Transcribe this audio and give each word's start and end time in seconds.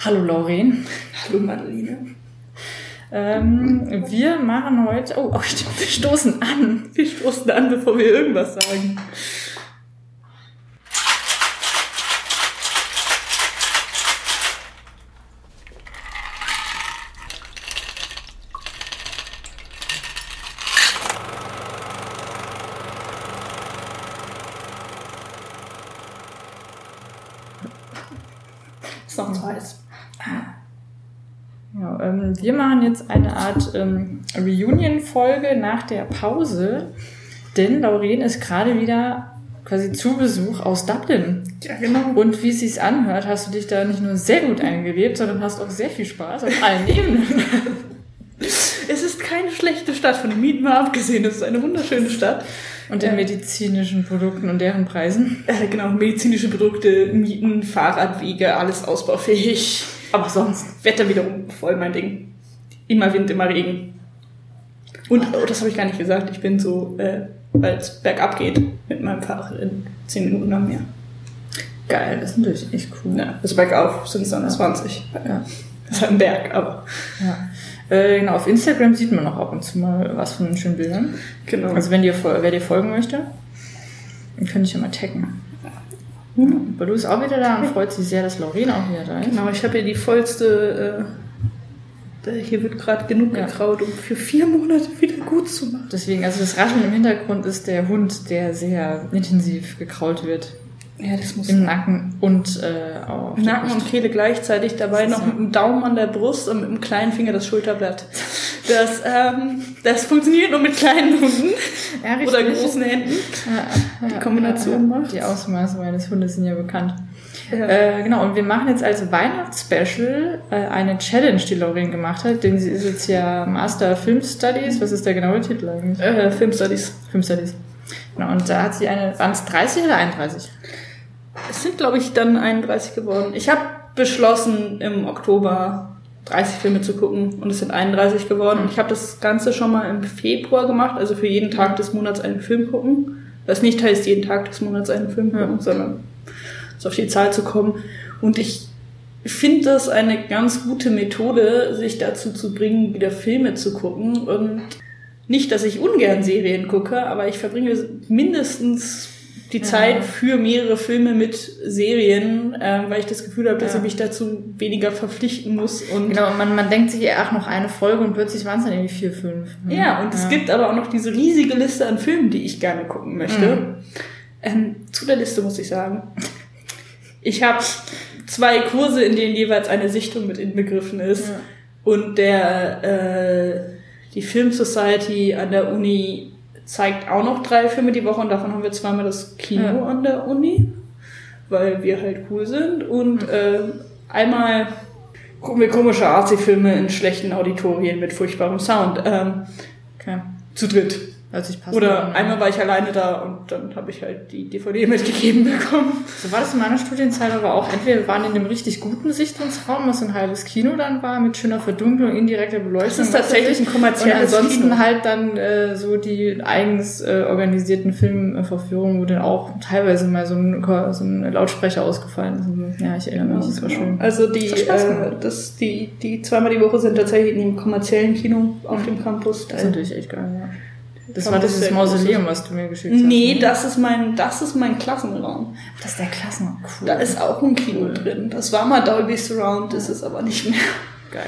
Hallo 0.00 0.22
Lauren. 0.22 0.86
Hallo 1.24 1.40
Madeline. 1.40 2.14
Ähm, 3.10 4.04
wir 4.06 4.38
machen 4.38 4.86
heute. 4.86 5.14
Oh, 5.16 5.32
oh, 5.34 5.40
wir 5.40 5.86
stoßen 5.88 6.40
an. 6.40 6.88
Wir 6.94 7.04
stoßen 7.04 7.50
an, 7.50 7.68
bevor 7.68 7.98
wir 7.98 8.06
irgendwas 8.06 8.54
sagen. 8.54 8.96
Ist 29.08 29.18
noch 29.18 29.28
ein 29.30 29.42
Weiß. 29.42 29.78
Ja, 31.80 32.00
ähm, 32.00 32.34
wir 32.40 32.52
machen 32.54 32.82
jetzt 32.82 33.08
eine 33.08 33.36
Art 33.48 33.72
ähm, 33.74 34.20
Reunion-Folge 34.36 35.56
nach 35.56 35.84
der 35.84 36.02
Pause, 36.02 36.92
denn 37.56 37.80
Lauren 37.80 38.20
ist 38.20 38.40
gerade 38.40 38.78
wieder 38.80 39.38
quasi 39.64 39.92
zu 39.92 40.16
Besuch 40.16 40.60
aus 40.60 40.86
Dublin. 40.86 41.42
Ja, 41.62 41.76
genau. 41.76 42.12
Und 42.14 42.42
wie 42.42 42.50
es 42.50 42.60
sich 42.60 42.80
anhört, 42.80 43.26
hast 43.26 43.48
du 43.48 43.52
dich 43.52 43.66
da 43.66 43.84
nicht 43.84 44.02
nur 44.02 44.16
sehr 44.16 44.40
gut 44.40 44.60
eingelebt, 44.60 45.18
sondern 45.18 45.42
hast 45.42 45.60
auch 45.60 45.70
sehr 45.70 45.90
viel 45.90 46.06
Spaß 46.06 46.44
auf 46.44 46.62
allen 46.62 46.88
Ebenen. 46.88 47.26
Es 48.90 49.02
ist 49.02 49.20
keine 49.20 49.50
schlechte 49.50 49.94
Stadt, 49.94 50.16
von 50.16 50.30
den 50.30 50.40
Mieten 50.40 50.62
mal 50.62 50.78
abgesehen. 50.78 51.24
Es 51.24 51.36
ist 51.36 51.42
eine 51.42 51.60
wunderschöne 51.60 52.08
Stadt. 52.08 52.44
Und 52.88 53.02
den 53.02 53.16
medizinischen 53.16 54.04
Produkten 54.04 54.48
und 54.48 54.60
deren 54.60 54.86
Preisen. 54.86 55.44
Äh, 55.46 55.66
genau, 55.66 55.90
medizinische 55.90 56.48
Produkte, 56.48 57.12
Mieten, 57.12 57.62
Fahrradwege, 57.62 58.56
alles 58.56 58.84
ausbaufähig. 58.84 59.84
Aber 60.12 60.30
sonst, 60.30 60.82
Wetter 60.84 61.06
wiederum 61.08 61.50
voll 61.50 61.76
mein 61.76 61.92
Ding. 61.92 62.27
Immer 62.88 63.12
Wind, 63.12 63.30
immer 63.30 63.48
Regen. 63.48 64.00
Und, 65.08 65.26
oh, 65.32 65.46
das 65.46 65.60
habe 65.60 65.70
ich 65.70 65.76
gar 65.76 65.84
nicht 65.86 65.98
gesagt, 65.98 66.30
ich 66.30 66.40
bin 66.40 66.58
so, 66.58 66.96
äh, 66.98 67.20
weil 67.52 67.76
es 67.76 67.90
bergab 68.00 68.38
geht, 68.38 68.60
mit 68.88 69.02
meinem 69.02 69.22
Fahrrad 69.22 69.58
in 69.58 69.86
10 70.06 70.24
Minuten 70.26 70.52
am 70.52 70.68
Meer. 70.68 70.80
Geil, 71.88 72.18
das 72.20 72.32
ist 72.32 72.38
natürlich 72.38 72.72
echt 72.72 72.92
cool. 73.04 73.16
Ja, 73.16 73.38
also 73.42 73.56
bergauf 73.56 74.06
sind 74.06 74.22
es 74.22 74.30
dann 74.30 74.48
20. 74.48 75.10
Ja. 75.26 75.44
Das 75.88 75.96
ist 75.96 76.02
halt 76.02 76.12
ein 76.12 76.18
Berg, 76.18 76.54
aber 76.54 76.84
Ja. 77.18 77.48
Äh, 77.88 78.20
genau, 78.20 78.34
auf 78.34 78.46
Instagram 78.46 78.94
sieht 78.94 79.10
man 79.10 79.26
auch 79.26 79.38
ab 79.38 79.52
und 79.52 79.64
zu 79.64 79.78
mal 79.78 80.14
was 80.16 80.34
von 80.34 80.44
den 80.44 80.54
schönen 80.54 80.76
Bildern. 80.76 81.14
genau. 81.46 81.72
Also 81.72 81.90
wenn 81.90 82.02
dir, 82.02 82.14
wer 82.22 82.50
dir 82.50 82.60
folgen 82.60 82.90
möchte, 82.90 83.20
dann 84.36 84.46
könnte 84.46 84.68
ich 84.68 84.74
ja 84.74 84.80
mal 84.80 84.90
taggen. 84.90 85.40
Hm. 86.36 86.76
Balu 86.76 86.92
ist 86.92 87.06
auch 87.06 87.24
wieder 87.24 87.40
da 87.40 87.56
und 87.56 87.68
freut 87.68 87.90
sich 87.90 88.06
sehr, 88.06 88.22
dass 88.22 88.38
Lauren 88.38 88.70
auch 88.70 88.88
wieder 88.90 89.04
da 89.06 89.20
ist. 89.20 89.30
Genau, 89.30 89.48
ich 89.48 89.64
habe 89.64 89.72
hier 89.72 89.82
die 89.82 89.94
vollste, 89.94 91.06
äh, 91.08 91.27
hier 92.32 92.62
wird 92.62 92.78
gerade 92.78 93.06
genug 93.06 93.36
Ja. 93.36 93.46
gekraut, 93.46 93.82
um 93.82 93.92
für 93.92 94.16
vier 94.16 94.46
Monate 94.46 94.88
wieder 95.00 95.24
gut 95.24 95.48
zu 95.48 95.66
machen. 95.66 95.88
Deswegen, 95.92 96.24
also 96.24 96.40
das 96.40 96.56
Rascheln 96.56 96.84
im 96.84 96.92
Hintergrund 96.92 97.46
ist 97.46 97.66
der 97.66 97.88
Hund, 97.88 98.30
der 98.30 98.54
sehr 98.54 99.06
intensiv 99.12 99.78
gekrault 99.78 100.24
wird. 100.24 100.52
Ja, 101.00 101.16
das 101.16 101.36
muss 101.36 101.48
Im 101.48 101.62
Nacken 101.64 102.16
und 102.20 102.60
äh, 102.60 103.06
auf 103.08 103.38
Nacken 103.38 103.70
und 103.70 103.86
Kehle 103.86 104.10
gleichzeitig, 104.10 104.74
dabei 104.74 105.06
noch 105.06 105.20
ja- 105.20 105.26
mit 105.26 105.36
dem 105.38 105.52
Daumen 105.52 105.84
an 105.84 105.94
der 105.94 106.08
Brust 106.08 106.48
und 106.48 106.60
mit 106.60 106.68
dem 106.70 106.80
kleinen 106.80 107.12
Finger 107.12 107.32
das 107.32 107.46
Schulterblatt. 107.46 108.04
Das, 108.66 109.00
ähm, 109.04 109.62
das 109.84 110.04
funktioniert 110.06 110.50
nur 110.50 110.58
mit 110.60 110.76
kleinen 110.76 111.20
Hunden 111.20 111.50
Ja, 112.04 112.18
oder 112.26 112.42
großen 112.42 112.82
Händen. 112.82 113.12
Ja, 113.12 114.08
Die 114.08 114.18
Kombination 114.20 114.88
macht's. 114.88 115.12
Die 115.12 115.22
Ausmaße 115.22 115.78
meines 115.78 116.10
Hundes 116.10 116.34
sind 116.34 116.44
ja 116.46 116.54
bekannt. 116.54 116.94
Ja. 117.50 117.66
Äh, 117.66 118.02
genau, 118.02 118.22
und 118.24 118.34
wir 118.34 118.42
machen 118.42 118.68
jetzt 118.68 118.84
als 118.84 119.10
Weihnachtsspecial 119.10 120.40
äh, 120.50 120.54
eine 120.66 120.98
Challenge, 120.98 121.38
die 121.40 121.54
Lauren 121.54 121.90
gemacht 121.90 122.24
hat, 122.24 122.44
denn 122.44 122.58
sie 122.58 122.70
ist 122.70 122.84
jetzt 122.84 123.06
ja 123.08 123.46
Master 123.46 123.96
Film 123.96 124.20
Studies. 124.22 124.80
Was 124.80 124.92
ist 124.92 125.06
der 125.06 125.14
genaue 125.14 125.40
Titel 125.40 125.68
eigentlich? 125.68 126.00
Äh, 126.00 126.30
Filmstudies. 126.30 126.94
Film 127.10 127.22
Studies. 127.22 127.54
Genau, 128.16 128.32
und 128.32 128.48
da 128.48 128.64
hat 128.64 128.74
sie 128.74 128.88
eine, 128.88 129.18
waren 129.18 129.30
es 129.30 129.44
30 129.44 129.84
oder 129.84 129.96
31? 129.96 130.50
Es 131.50 131.62
sind, 131.62 131.78
glaube 131.78 131.98
ich, 131.98 132.12
dann 132.12 132.36
31 132.36 132.94
geworden. 132.94 133.32
Ich 133.34 133.48
habe 133.48 133.60
beschlossen, 133.94 134.80
im 134.80 135.06
Oktober 135.06 135.96
30 136.26 136.56
Filme 136.56 136.80
zu 136.82 136.94
gucken 136.94 137.34
und 137.40 137.50
es 137.50 137.60
sind 137.60 137.70
31 137.70 138.28
geworden. 138.28 138.60
Und 138.60 138.70
ich 138.70 138.78
habe 138.78 138.88
das 138.88 139.20
Ganze 139.20 139.52
schon 139.52 139.72
mal 139.72 139.88
im 139.88 140.02
Februar 140.02 140.66
gemacht, 140.66 140.98
also 140.98 141.14
für 141.14 141.26
jeden 141.26 141.50
Tag 141.50 141.76
des 141.76 141.94
Monats 141.94 142.20
einen 142.20 142.40
Film 142.40 142.70
gucken. 142.70 143.24
Was 143.46 143.62
nicht 143.62 143.82
heißt, 143.82 144.06
jeden 144.06 144.26
Tag 144.26 144.50
des 144.50 144.60
Monats 144.60 144.90
einen 144.90 145.08
Film 145.08 145.32
Ja. 145.32 145.42
gucken, 145.46 145.60
sondern 145.60 146.00
so 146.78 146.88
auf 146.88 146.94
die 146.94 147.06
Zahl 147.08 147.32
zu 147.32 147.42
kommen. 147.42 147.82
Und 148.20 148.38
ich 148.38 148.62
finde 149.26 149.64
das 149.64 149.88
eine 149.88 150.26
ganz 150.28 150.64
gute 150.64 150.90
Methode, 150.90 151.74
sich 151.76 151.98
dazu 151.98 152.32
zu 152.32 152.54
bringen, 152.54 152.94
wieder 152.94 153.10
Filme 153.10 153.54
zu 153.54 153.74
gucken. 153.74 154.16
Und 154.28 154.62
nicht, 155.26 155.52
dass 155.52 155.64
ich 155.64 155.80
ungern 155.80 156.22
Serien 156.22 156.68
gucke, 156.68 157.02
aber 157.06 157.28
ich 157.28 157.38
verbringe 157.38 157.76
mindestens 158.08 159.10
die 159.52 159.58
Ja. 159.58 159.64
Zeit 159.64 160.04
für 160.04 160.36
mehrere 160.36 160.76
Filme 160.76 161.14
mit 161.14 161.34
Serien, 161.34 162.54
ähm, 162.60 162.84
weil 162.88 163.00
ich 163.00 163.06
das 163.06 163.24
Gefühl 163.24 163.48
habe, 163.48 163.58
dass 163.58 163.72
Ja. 163.72 163.78
ich 163.78 163.82
mich 163.82 163.96
dazu 163.96 164.42
weniger 164.58 164.92
verpflichten 164.92 165.56
muss. 165.56 165.82
Und 165.82 166.10
Genau, 166.10 166.30
und 166.30 166.36
man, 166.38 166.54
man 166.54 166.68
denkt 166.68 166.90
sich, 166.90 167.08
ach, 167.12 167.32
noch 167.32 167.46
eine 167.46 167.68
Folge 167.70 168.04
und 168.04 168.12
plötzlich 168.12 168.44
waren 168.44 168.58
es 168.58 168.66
dann 168.66 168.74
irgendwie 168.74 168.94
vier, 168.94 169.12
fünf. 169.12 169.48
Hm. 169.66 169.70
Ja, 169.70 170.02
und 170.02 170.12
es 170.12 170.28
gibt 170.28 170.50
aber 170.50 170.68
auch 170.70 170.74
noch 170.76 170.88
diese 170.88 171.12
riesige 171.12 171.54
Liste 171.54 171.86
an 171.86 171.98
Filmen, 171.98 172.28
die 172.30 172.44
ich 172.44 172.60
gerne 172.60 172.84
gucken 172.84 173.16
möchte. 173.16 173.46
Mhm. 173.56 173.74
Ähm, 174.42 174.76
zu 174.92 175.06
der 175.06 175.16
Liste 175.16 175.40
muss 175.40 175.58
ich 175.58 175.68
sagen, 175.68 176.02
ich 177.20 177.42
habe 177.42 177.58
zwei 178.26 178.60
Kurse, 178.60 179.02
in 179.04 179.16
denen 179.16 179.34
jeweils 179.34 179.68
eine 179.68 179.88
Sichtung 179.88 180.26
mit 180.26 180.38
inbegriffen 180.38 181.00
ist. 181.00 181.28
Ja. 181.28 181.40
Und 181.84 182.18
der 182.18 182.82
äh, 182.84 183.60
die 184.14 184.22
Film 184.22 184.52
Society 184.52 185.34
an 185.34 185.50
der 185.50 185.72
Uni 185.72 186.32
zeigt 186.64 187.10
auch 187.10 187.24
noch 187.24 187.42
drei 187.42 187.68
Filme 187.68 187.92
die 187.92 188.04
Woche 188.04 188.20
und 188.20 188.28
davon 188.28 188.52
haben 188.52 188.62
wir 188.62 188.72
zweimal 188.72 189.04
das 189.04 189.36
Kino 189.38 189.62
Ja. 189.64 189.82
an 189.86 190.02
der 190.02 190.26
Uni, 190.26 190.70
weil 191.48 191.82
wir 191.82 192.00
halt 192.00 192.26
cool 192.30 192.46
sind. 192.46 192.82
Und 192.88 193.26
äh, 193.28 193.60
einmal 194.08 194.68
gucken 195.40 195.60
wir 195.60 195.68
komische 195.70 196.06
Arzi-Filme 196.06 196.74
in 196.74 196.88
schlechten 196.90 197.32
Auditorien 197.32 198.00
mit 198.00 198.12
furchtbarem 198.12 198.58
Sound. 198.58 199.00
Ähm, 199.04 199.42
Okay. 200.00 200.20
zu 200.54 200.68
dritt. 200.68 200.96
Hört 201.30 201.44
sich 201.44 201.60
passend 201.60 201.76
Oder 201.76 202.06
an. 202.06 202.12
einmal 202.14 202.40
war 202.40 202.48
ich 202.48 202.58
alleine 202.58 202.90
da 202.90 203.16
und 203.20 203.52
dann 203.52 203.76
habe 203.76 203.90
ich 203.90 204.02
halt 204.02 204.32
die 204.32 204.48
DVD 204.48 204.86
mitgegeben 204.86 205.44
bekommen. 205.44 205.92
So 206.22 206.32
war 206.32 206.40
das 206.40 206.54
in 206.54 206.60
meiner 206.60 206.78
Studienzeit 206.78 207.32
aber 207.32 207.52
auch. 207.52 207.70
Entweder 207.70 208.00
wir 208.00 208.08
waren 208.08 208.24
in 208.24 208.30
einem 208.30 208.46
richtig 208.46 208.80
guten 208.80 209.12
Sichtungsraum, 209.12 209.86
was 209.88 210.02
ein 210.02 210.14
halbes 210.14 210.46
Kino 210.46 210.74
dann 210.76 211.02
war, 211.02 211.20
mit 211.20 211.36
schöner 211.36 211.60
Verdunklung, 211.60 212.16
indirekter 212.16 212.60
Beleuchtung. 212.60 212.88
Das 212.88 212.98
ist 213.00 213.12
tatsächlich 213.12 213.58
ein 213.60 213.66
Und 213.66 213.72
kommerzielles 213.74 214.32
ansonsten 214.34 214.62
Kino. 214.70 214.78
halt 214.78 215.04
dann 215.04 215.36
äh, 215.36 215.76
so 215.76 215.98
die 215.98 216.40
eigens 216.42 217.02
äh, 217.02 217.24
organisierten 217.28 217.92
Filmverführungen, 217.92 218.98
wo 219.00 219.04
dann 219.04 219.18
auch 219.20 219.50
teilweise 219.60 220.06
mal 220.08 220.24
so 220.26 220.34
ein, 220.34 220.64
so 220.92 221.04
ein 221.04 221.30
Lautsprecher 221.30 221.82
ausgefallen 221.82 222.38
ist. 222.38 222.46
Und. 222.46 222.76
Ja, 222.80 222.96
ich 222.96 223.06
erinnere 223.12 223.36
mich, 223.36 223.46
das 223.46 223.60
war 223.62 223.68
schön. 223.68 224.00
Also 224.00 224.32
die, 224.32 224.48
Das 224.48 224.84
äh, 224.84 225.10
das, 225.20 225.56
die, 225.56 225.90
die 226.02 226.22
zweimal 226.22 226.50
die 226.54 226.60
Woche 226.60 226.78
sind 226.78 226.96
tatsächlich 226.96 227.34
in 227.34 227.40
dem 227.40 227.56
kommerziellen 227.56 228.14
Kino 228.14 228.56
auf 228.64 228.82
dem 228.86 229.02
Campus. 229.02 229.46
Das 229.48 229.60
ist 229.60 229.66
natürlich 229.66 229.94
echt 229.94 230.08
geil, 230.10 230.24
ja. 230.40 230.48
Das 231.14 231.30
war 231.30 231.38
dieses 231.38 231.60
sehr 231.60 231.72
Mausoleum, 231.72 232.26
was 232.26 232.46
du 232.46 232.54
mir 232.54 232.68
geschickt 232.68 232.94
hast. 232.94 233.02
Nee, 233.02 233.34
ne? 233.34 233.40
das 233.40 233.64
ist 233.64 233.78
mein, 233.78 234.14
das 234.16 234.42
ist 234.42 234.54
mein 234.56 234.78
Klassenraum. 234.78 235.56
das 235.82 235.92
ist 235.92 235.98
der 236.00 236.06
Klassenraum. 236.06 236.58
Cool. 236.80 236.86
Da 236.86 236.94
ist 236.94 237.20
auch 237.20 237.42
ein 237.42 237.54
Kino 237.54 237.88
drin. 237.92 238.30
Das 238.30 238.52
war 238.52 238.64
mal 238.66 238.80
Dolby 238.82 239.16
Surround, 239.16 239.72
ist 239.74 239.88
es 239.88 240.02
aber 240.02 240.22
nicht 240.22 240.48
mehr. 240.50 240.58
geil. 241.12 241.22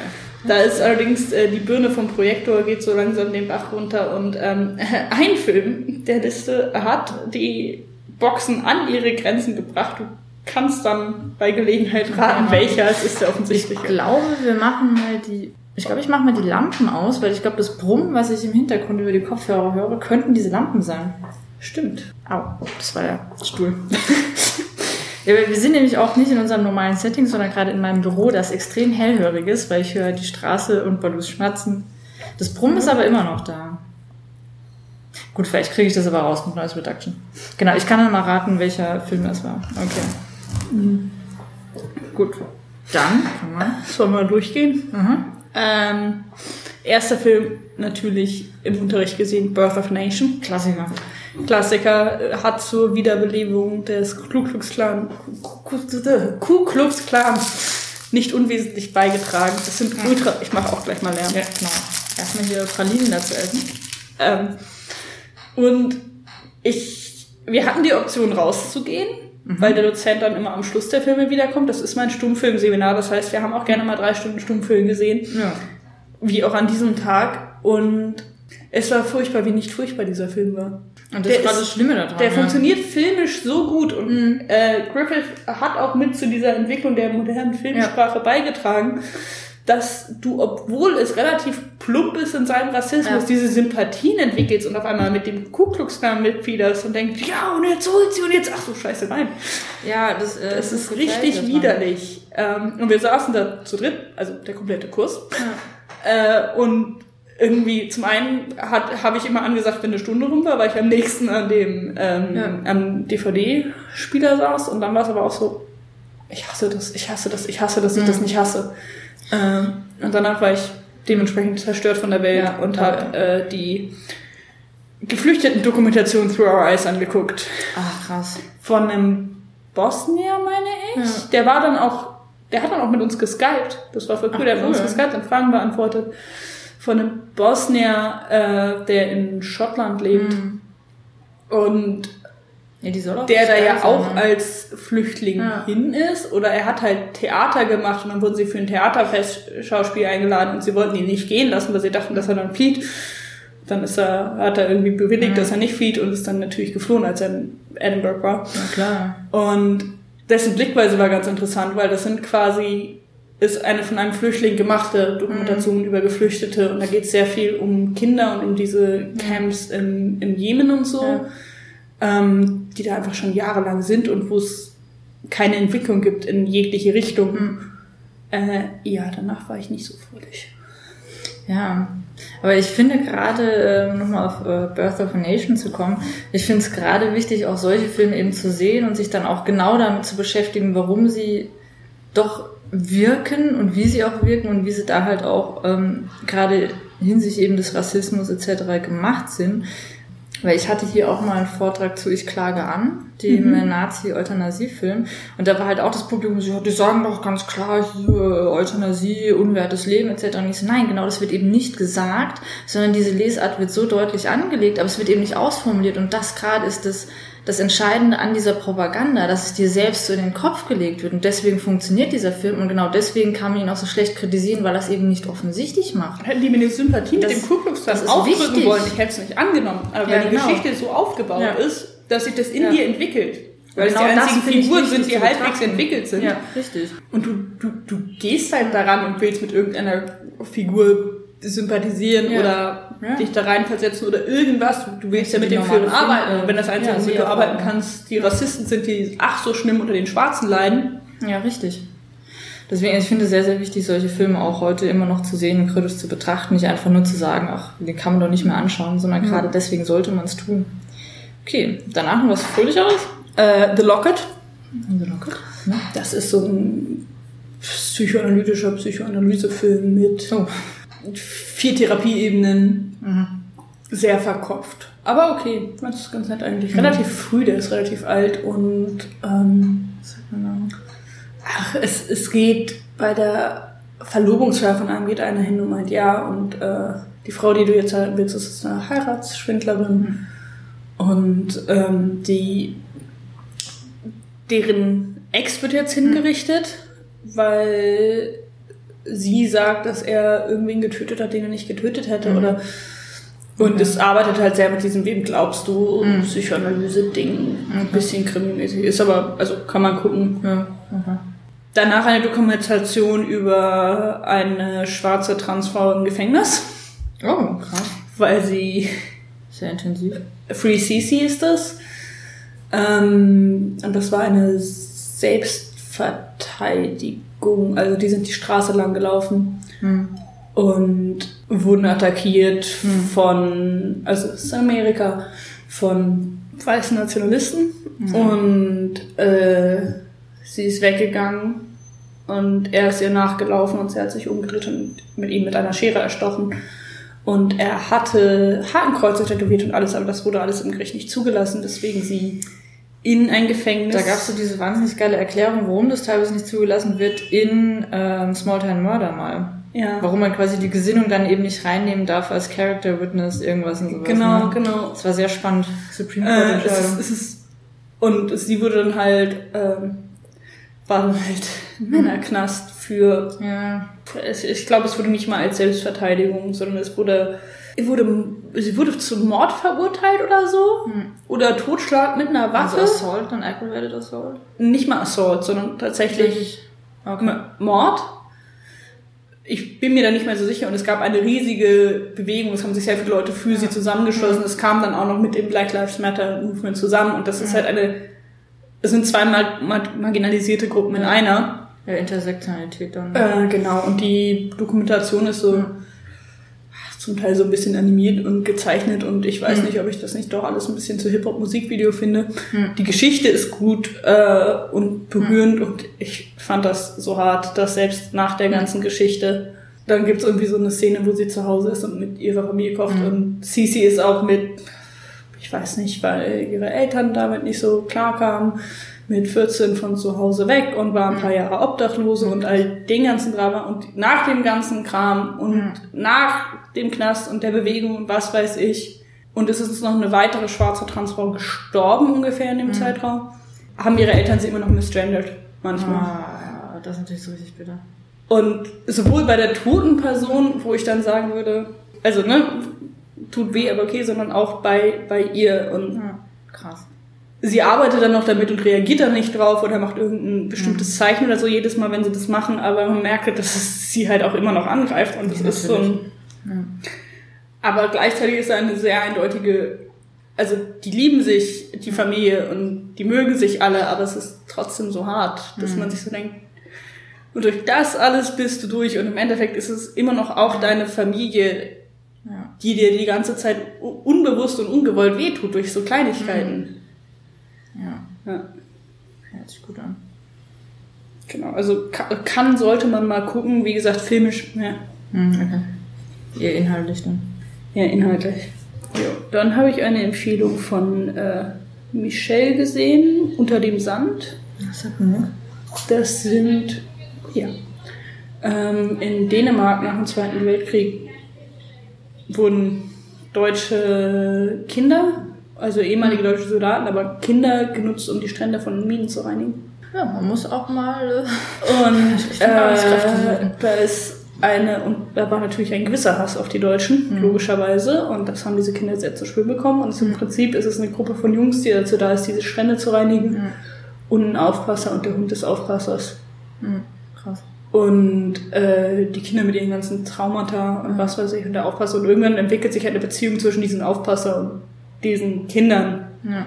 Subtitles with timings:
[0.47, 4.37] Da ist allerdings äh, die Birne vom Projektor geht so langsam den Bach runter und
[4.41, 4.79] ähm,
[5.11, 7.85] ein Film der Liste hat die
[8.19, 9.97] Boxen an ihre Grenzen gebracht.
[10.01, 10.05] Du
[10.47, 12.51] kannst dann bei Gelegenheit raten, Ja.
[12.53, 13.83] welcher es ist der Ich offensichtliche.
[13.83, 15.53] glaube, wir machen mal die.
[15.76, 18.44] Ich glaube, ich mache mal die Lampen aus, weil ich glaube, das Brummen, was ich
[18.44, 21.14] im Hintergrund über die Kopfhörer höre, könnten diese Lampen sein.
[21.58, 22.12] Stimmt.
[22.28, 22.43] Au,
[22.78, 23.75] das war der Stuhl.
[25.25, 28.31] ja, wir sind nämlich auch nicht in unserem normalen Setting, sondern gerade in meinem Büro,
[28.31, 31.84] das extrem hellhörig ist, weil ich höre die Straße und Balus schmatzen.
[32.38, 33.78] Das Brummen ist aber immer noch da.
[35.34, 37.16] Gut, vielleicht kriege ich das aber raus mit Noise Reduction.
[37.56, 39.61] Genau, ich kann dann mal raten, welcher Film das war.
[39.76, 41.11] Okay.
[42.14, 42.34] Gut.
[42.93, 43.23] Dann.
[43.87, 44.88] Sollen wir durchgehen?
[44.93, 45.25] Mhm.
[45.55, 46.25] Ähm,
[46.85, 50.41] erster Film natürlich im Unterricht gesehen, Birth of Nation.
[50.41, 50.87] Klassiker.
[51.47, 55.08] Klassiker äh, hat zur Wiederbelebung des Ku Klux Klan,
[55.43, 55.79] Ku
[56.41, 59.55] Ku Klux Klans nicht unwesentlich beigetragen.
[59.56, 60.08] Das sind Ja.
[60.08, 61.32] ultra, ich mache auch gleich mal Lärm.
[61.35, 61.70] Ja, genau.
[62.19, 63.62] Erstmal hier Pralinen dazu essen.
[64.19, 64.49] Ähm,
[65.56, 65.97] und
[66.62, 69.08] ich, wir hatten die Option rauszugehen,
[69.44, 71.69] weil der Dozent dann immer am Schluss der Filme wiederkommt.
[71.69, 75.26] Das ist mein Stummfilmseminar, das heißt, wir haben auch gerne mal drei Stunden Stummfilm gesehen,
[75.38, 75.52] Ja.
[76.20, 77.56] wie auch an diesem Tag.
[77.62, 78.16] Und
[78.70, 80.82] es war furchtbar, wie nicht furchtbar dieser Film war.
[81.12, 82.16] Und das Der ist gerade ist- das Schlimme daran.
[82.19, 82.32] Der ja.
[82.32, 84.40] funktioniert filmisch so gut und Mhm.
[84.48, 89.02] äh, Griffith hat auch mit zu dieser Entwicklung der modernen Filmsprache beigetragen,
[89.66, 93.27] dass du, obwohl es relativ plump ist in seinem Rassismus, Ja.
[93.27, 97.55] diese Sympathien entwickelst und auf einmal mit dem Ku Klux Klan mitfiederst und denkst, ja,
[97.56, 99.29] und jetzt holt sie und jetzt, ach so, scheiße, nein.
[99.85, 102.23] Ja, das, äh, Das ist gezeigt, richtig man- widerlich.
[102.37, 105.21] Ähm, und wir saßen da zu dritt, also der komplette Kurs.
[106.05, 106.53] Ja.
[106.55, 107.00] Äh, und
[107.38, 110.88] irgendwie zum einen habe ich immer angesagt, wenn eine Stunde rum war, weil ich am
[110.88, 112.71] nächsten an dem ähm, Ja.
[112.71, 115.67] am DVD-Spieler saß und dann war es aber auch so,
[116.29, 118.06] ich hasse das, ich hasse das, ich hasse, dass ich Mhm.
[118.09, 118.75] das nicht hasse.
[119.33, 119.73] Ähm,
[120.03, 120.61] und danach war ich
[121.08, 123.94] dementsprechend zerstört von der Welt Ja, und habe äh, die
[125.02, 127.47] geflüchteten Dokumentation Through Our Eyes angeguckt.
[127.76, 128.38] Ach, krass.
[128.61, 129.43] Von einem
[129.75, 131.17] Bosnier, meine ich.
[131.17, 131.29] Ja.
[131.32, 132.14] Der war dann auch,
[132.52, 133.79] der hat dann auch mit uns geskypt.
[133.93, 134.85] Das war voll cool, Ach, der hat mit uns cool.
[134.85, 136.12] geskypt und Fragen beantwortet.
[136.79, 140.32] Von einem Bosnier, äh, der in Schottland lebt.
[140.32, 140.61] Mhm.
[141.49, 142.08] Und
[142.82, 144.23] Ja, der da ja sein, auch ne?
[144.23, 145.65] als Flüchtling Ja.
[145.67, 146.32] hin ist.
[146.32, 150.65] Oder er hat halt Theater gemacht und dann wurden sie für ein Theaterfest-Schauspiel eingeladen und
[150.65, 152.85] sie wollten ihn nicht gehen lassen, weil sie dachten, dass er dann flieht.
[153.67, 155.43] Dann ist er, hat er irgendwie bewilligt, Ja.
[155.43, 158.49] dass er nicht flieht und ist dann natürlich geflohen, als er in Edinburgh war.
[158.55, 159.17] Ja, klar.
[159.31, 159.85] Und
[160.29, 162.99] dessen Blickweise war ganz interessant, weil das sind quasi,
[163.41, 167.56] ist eine von einem Flüchtling gemachte Dokumentation über Geflüchtete und da geht es sehr viel
[167.56, 171.25] um Kinder und um diese Camps im, im Jemen und so, Ja.
[172.00, 174.76] Ähm, die da einfach schon jahrelang sind und wo es
[175.29, 177.32] keine Entwicklung gibt in jegliche Richtung.
[177.32, 177.58] Mhm.
[178.31, 180.52] Äh, ja, danach war ich nicht so fröhlich.
[181.47, 181.88] Ja,
[182.43, 186.02] aber ich finde gerade, ähm, nochmal auf äh, Birth of a Nation zu kommen,
[186.32, 189.44] ich finde es gerade wichtig, auch solche Filme eben zu sehen und sich dann auch
[189.44, 191.50] genau damit zu beschäftigen, warum sie
[192.14, 196.70] doch wirken und wie sie auch wirken und wie sie da halt auch ähm, gerade
[197.00, 198.85] hinsichtlich eben des Rassismus etc.
[198.85, 199.64] gemacht sind.
[200.42, 203.69] Weil ich hatte hier auch mal einen Vortrag zu Ich klage an, dem Mhm.
[203.69, 205.06] Nazi-Euthanasie-Film.
[205.38, 208.12] Und da war halt auch das Publikum so, die sagen doch ganz klar hier
[208.50, 210.38] Euthanasie, unwertes Leben etc.
[210.38, 213.87] Und ich so, nein, genau, das wird eben nicht gesagt, sondern diese Lesart wird so
[213.87, 215.96] deutlich angelegt, aber es wird eben nicht ausformuliert.
[215.96, 217.08] Und das gerade ist das,
[217.44, 221.12] das Entscheidende an dieser Propaganda, dass es dir selbst so in den Kopf gelegt wird.
[221.12, 222.60] Und deswegen funktioniert dieser Film.
[222.60, 225.26] Und genau deswegen kann man ihn auch so schlecht kritisieren, weil er es eben nicht
[225.26, 226.26] offensichtlich macht.
[226.26, 228.66] Hätten die mir eine Sympathie Das- mit dem Ku Klux Klan das aufdrücken wichtig.
[228.66, 229.81] wollen, ich hätte es nicht angenommen.
[229.92, 230.48] Aber Ja, weil die genau.
[230.48, 231.52] Geschichte so aufgebaut Ja.
[231.52, 232.70] ist, dass sich das in Ja.
[232.70, 233.38] dir entwickelt.
[233.76, 235.64] Weil Genau es die das einzigen Figuren sind, die halbwegs betrachten.
[235.70, 236.25] entwickelt sind.
[236.25, 236.90] Ja, richtig.
[237.12, 240.02] Und du, du, du gehst halt daran und willst mit irgendeiner
[240.50, 242.40] Figur sympathisieren Ja.
[242.40, 243.16] oder Ja.
[243.16, 244.84] dich da reinversetzen oder irgendwas.
[245.00, 246.28] Du, willst ja mit dem normale Film arbeiten.
[246.28, 249.42] Film- Und wenn das Einzige, Ja, womit du arbeiten kannst, die Rassisten sind, die ach
[249.44, 251.00] so schlimm unter den Schwarzen leiden.
[251.26, 251.82] Ja, richtig.
[252.70, 255.60] Deswegen, ich finde es sehr, sehr wichtig, solche Filme auch heute immer noch zu sehen
[255.62, 256.54] und kritisch zu betrachten.
[256.54, 259.48] Nicht einfach nur zu sagen, ach, den kann man doch nicht mehr anschauen, sondern gerade
[259.52, 260.64] deswegen sollte man es tun.
[261.46, 262.94] Okay, danach noch was Fröhlicheres?
[263.37, 264.25] Äh, The Locket.
[264.92, 265.32] Also locker.
[265.66, 265.75] Ne?
[265.94, 267.08] Das ist so ein
[267.60, 270.46] psychoanalytischer Psychoanalysefilm mit Oh.
[271.14, 272.97] Vier Therapieebenen.
[273.00, 273.26] Mhm.
[273.90, 274.88] Sehr verkopft.
[275.02, 276.76] Aber okay, das ist ganz nett eigentlich.
[276.76, 279.88] Relativ früh, der ist relativ alt und ähm,
[281.45, 286.26] ach, es, es geht bei der Verlobungsfeier von einem geht einer hin und meint ja
[286.26, 286.95] und äh,
[287.26, 290.26] die Frau, die du jetzt heiraten willst, ist eine Heiratsschwindlerin
[290.97, 292.76] und ähm, die
[294.50, 296.76] deren Ex wird jetzt hingerichtet,
[297.25, 298.35] weil
[299.04, 302.38] sie sagt, dass er irgendwen getötet hat, den er nicht getötet hätte Mhm.
[302.38, 302.61] oder
[303.59, 306.23] und es arbeitet halt sehr mit diesem, wem glaubst du, Mhm.
[306.23, 310.40] Psychoanalyse-Ding, ein bisschen krimimäßig ist, aber also kann man gucken.
[310.42, 311.19] Ja, okay.
[311.75, 316.62] Danach eine Dokumentation über eine schwarze Transfrau im Gefängnis,
[317.23, 317.83] Oh, krass.
[318.16, 318.88] weil sie
[319.50, 320.14] Sehr intensiv.
[320.50, 321.76] Free CC ist das.
[322.73, 327.23] Ähm, und das war eine Selbstverteidigung.
[327.76, 330.09] Also die sind die Straße lang gelaufen Hm.
[330.54, 331.18] und
[331.49, 333.00] wurden attackiert Hm.
[333.14, 335.26] von, also es ist Amerika,
[335.68, 337.70] von weißen Nationalisten.
[337.99, 338.14] Mhm.
[338.14, 339.94] Und äh,
[340.44, 341.54] sie ist weggegangen
[342.26, 345.73] und er ist ihr nachgelaufen und sie hat sich umgedreht und mit ihm mit einer
[345.73, 346.54] Schere erstochen.
[347.25, 351.61] Und er hatte Hakenkreuze tätowiert und alles, aber das wurde alles im Gericht nicht zugelassen,
[351.62, 352.40] deswegen sie
[353.02, 353.95] in ein Gefängnis.
[353.97, 357.87] Da gab es so diese wahnsinnig geile Erklärung, warum das teilweise nicht zugelassen wird in
[357.92, 359.52] ähm, Small Town Murder mal.
[359.73, 359.99] ja.
[360.02, 363.90] Warum man quasi die Gesinnung dann eben nicht reinnehmen darf als Character Witness, irgendwas und
[363.90, 364.09] sowas.
[364.09, 364.50] Genau, ne?
[364.52, 364.88] genau.
[364.90, 365.66] Das war sehr spannend.
[365.92, 367.45] Supreme Court Äh, es, ist, es ist,
[368.00, 369.97] und sie wurde dann halt, ähm,
[370.87, 371.42] war dann halt
[371.78, 373.88] Männerknast für, ja.
[374.25, 378.76] es- ich glaube, es wurde nicht mal als Selbstverteidigung, sondern es wurde, es wurde, sie
[378.76, 380.90] wurde zum Mord verurteilt oder so.
[381.28, 382.82] Oder Totschlag mit einer Also Waffe.
[382.82, 384.37] Assault und Aggravated Assault?
[384.58, 386.62] nicht mal Assault, sondern tatsächlich
[387.04, 387.34] Okay.
[387.58, 388.00] Mord.
[389.42, 392.62] Ich bin mir da nicht mehr so sicher und es gab eine riesige Bewegung, es
[392.62, 394.42] haben sich sehr viele Leute für sie zusammengeschlossen.
[394.44, 397.54] Es kam dann auch noch mit dem Black Lives Matter Movement zusammen und das ist
[397.54, 397.94] halt eine,
[398.82, 401.68] es sind zwei mar mar marginalisierte Gruppen in einer.
[401.87, 403.14] Ja, Intersektionalität dann.
[403.16, 405.64] Äh, genau, und die Dokumentation ist so
[407.00, 410.12] zum Teil so ein bisschen animiert und gezeichnet und ich weiß nicht, ob ich das
[410.12, 412.26] nicht doch alles ein bisschen zu Hip-Hop-Musikvideo finde.
[412.76, 418.12] Die Geschichte ist gut äh, und berührend und ich fand das so hart, dass selbst
[418.12, 419.54] nach der ganzen Geschichte
[419.87, 422.75] dann gibt's irgendwie so eine Szene, wo sie zu Hause ist und mit ihrer Familie
[422.75, 424.61] kocht und Cici ist auch mit,
[425.40, 428.61] ich weiß nicht, weil ihre Eltern damit nicht so klar kamen,
[429.11, 433.02] mit 14 von zu Hause weg und war ein paar Jahre Obdachlose und all den
[433.02, 438.09] ganzen Drama und nach dem ganzen Kram und nach dem Knast und der Bewegung und
[438.09, 442.73] was weiß ich und es ist noch eine weitere schwarze Transfrau gestorben ungefähr in dem
[442.73, 443.31] Zeitraum,
[443.76, 445.97] haben ihre Eltern sie immer noch misgendert manchmal.
[445.97, 447.79] ah, das ist natürlich so richtig bitter.
[448.29, 451.67] Und sowohl bei der toten Person, wo ich dann sagen würde,
[452.05, 452.45] also ne,
[453.33, 455.73] tut weh, aber okay, sondern auch bei, bei ihr.
[455.75, 456.19] Und Ja,
[456.52, 456.87] krass.
[457.42, 461.25] Sie arbeitet dann noch damit und reagiert dann nicht drauf oder macht irgendein bestimmtes Zeichen
[461.26, 464.23] oder so jedes Mal, wenn sie das machen, aber man merkt, dass es sie halt
[464.23, 465.99] auch immer noch angreift und das Ja, ist so ein,
[467.62, 469.78] aber gleichzeitig ist da eine sehr eindeutige,
[470.37, 474.90] also die lieben sich, die Familie und die mögen sich alle, aber es ist trotzdem
[474.90, 476.35] so hart, dass man sich so denkt,
[477.32, 480.59] und durch das alles bist du durch und im Endeffekt ist es immer noch auch
[480.61, 481.76] deine Familie,
[482.25, 482.54] Ja.
[482.62, 486.68] die dir die ganze Zeit unbewusst und ungewollt wehtut durch so Kleinigkeiten.
[486.68, 486.79] Ja,
[488.30, 489.96] Ja, hört sich gut an.
[491.28, 491.50] genau.
[491.52, 493.64] Also ka- kann, sollte man mal gucken.
[493.64, 494.75] Wie gesagt, filmisch, ja,
[495.12, 496.42] Hm, okay.
[496.44, 497.20] Eher inhaltlich dann.
[497.75, 498.49] ja inhaltlich.
[498.94, 499.00] Ja.
[499.32, 501.44] Dann habe ich eine Empfehlung von äh,
[501.92, 504.37] Michelle gesehen, Unter dem Sand.
[504.60, 505.87] Das mir nichts.
[505.88, 506.82] Das sind,
[507.34, 507.49] ja,
[508.42, 511.08] ähm, in Dänemark nach dem Zweiten Weltkrieg
[512.28, 512.90] wurden
[513.32, 515.26] deutsche Kinder,
[515.61, 519.71] also ehemalige deutsche Soldaten, aber Kinder genutzt, um die Strände von Minen zu reinigen.
[519.95, 521.25] Ja, man muss auch mal.
[521.25, 526.61] Äh, Und äh, da ist eine, und da war natürlich ein gewisser Hass auf die
[526.61, 527.23] Deutschen, Mhm.
[527.23, 528.07] logischerweise.
[528.07, 529.83] Und das haben diese Kinder sehr zu spüren bekommen.
[529.83, 532.76] Und im Prinzip ist es eine Gruppe von Jungs, die dazu da ist, diese Strände
[532.76, 533.31] zu reinigen.
[533.33, 533.52] Mhm.
[534.09, 536.17] Und ein Aufpasser und der Hund des Aufpassers.
[536.61, 536.83] hm,
[537.21, 537.43] krass.
[537.73, 541.99] Und äh, die Kinder mit ihren ganzen Traumata und was weiß ich und der Aufpasser.
[541.99, 544.50] Und irgendwann entwickelt sich halt eine Beziehung zwischen diesen Aufpasser und
[545.04, 546.07] diesen Kindern.
[546.25, 546.47] Ja,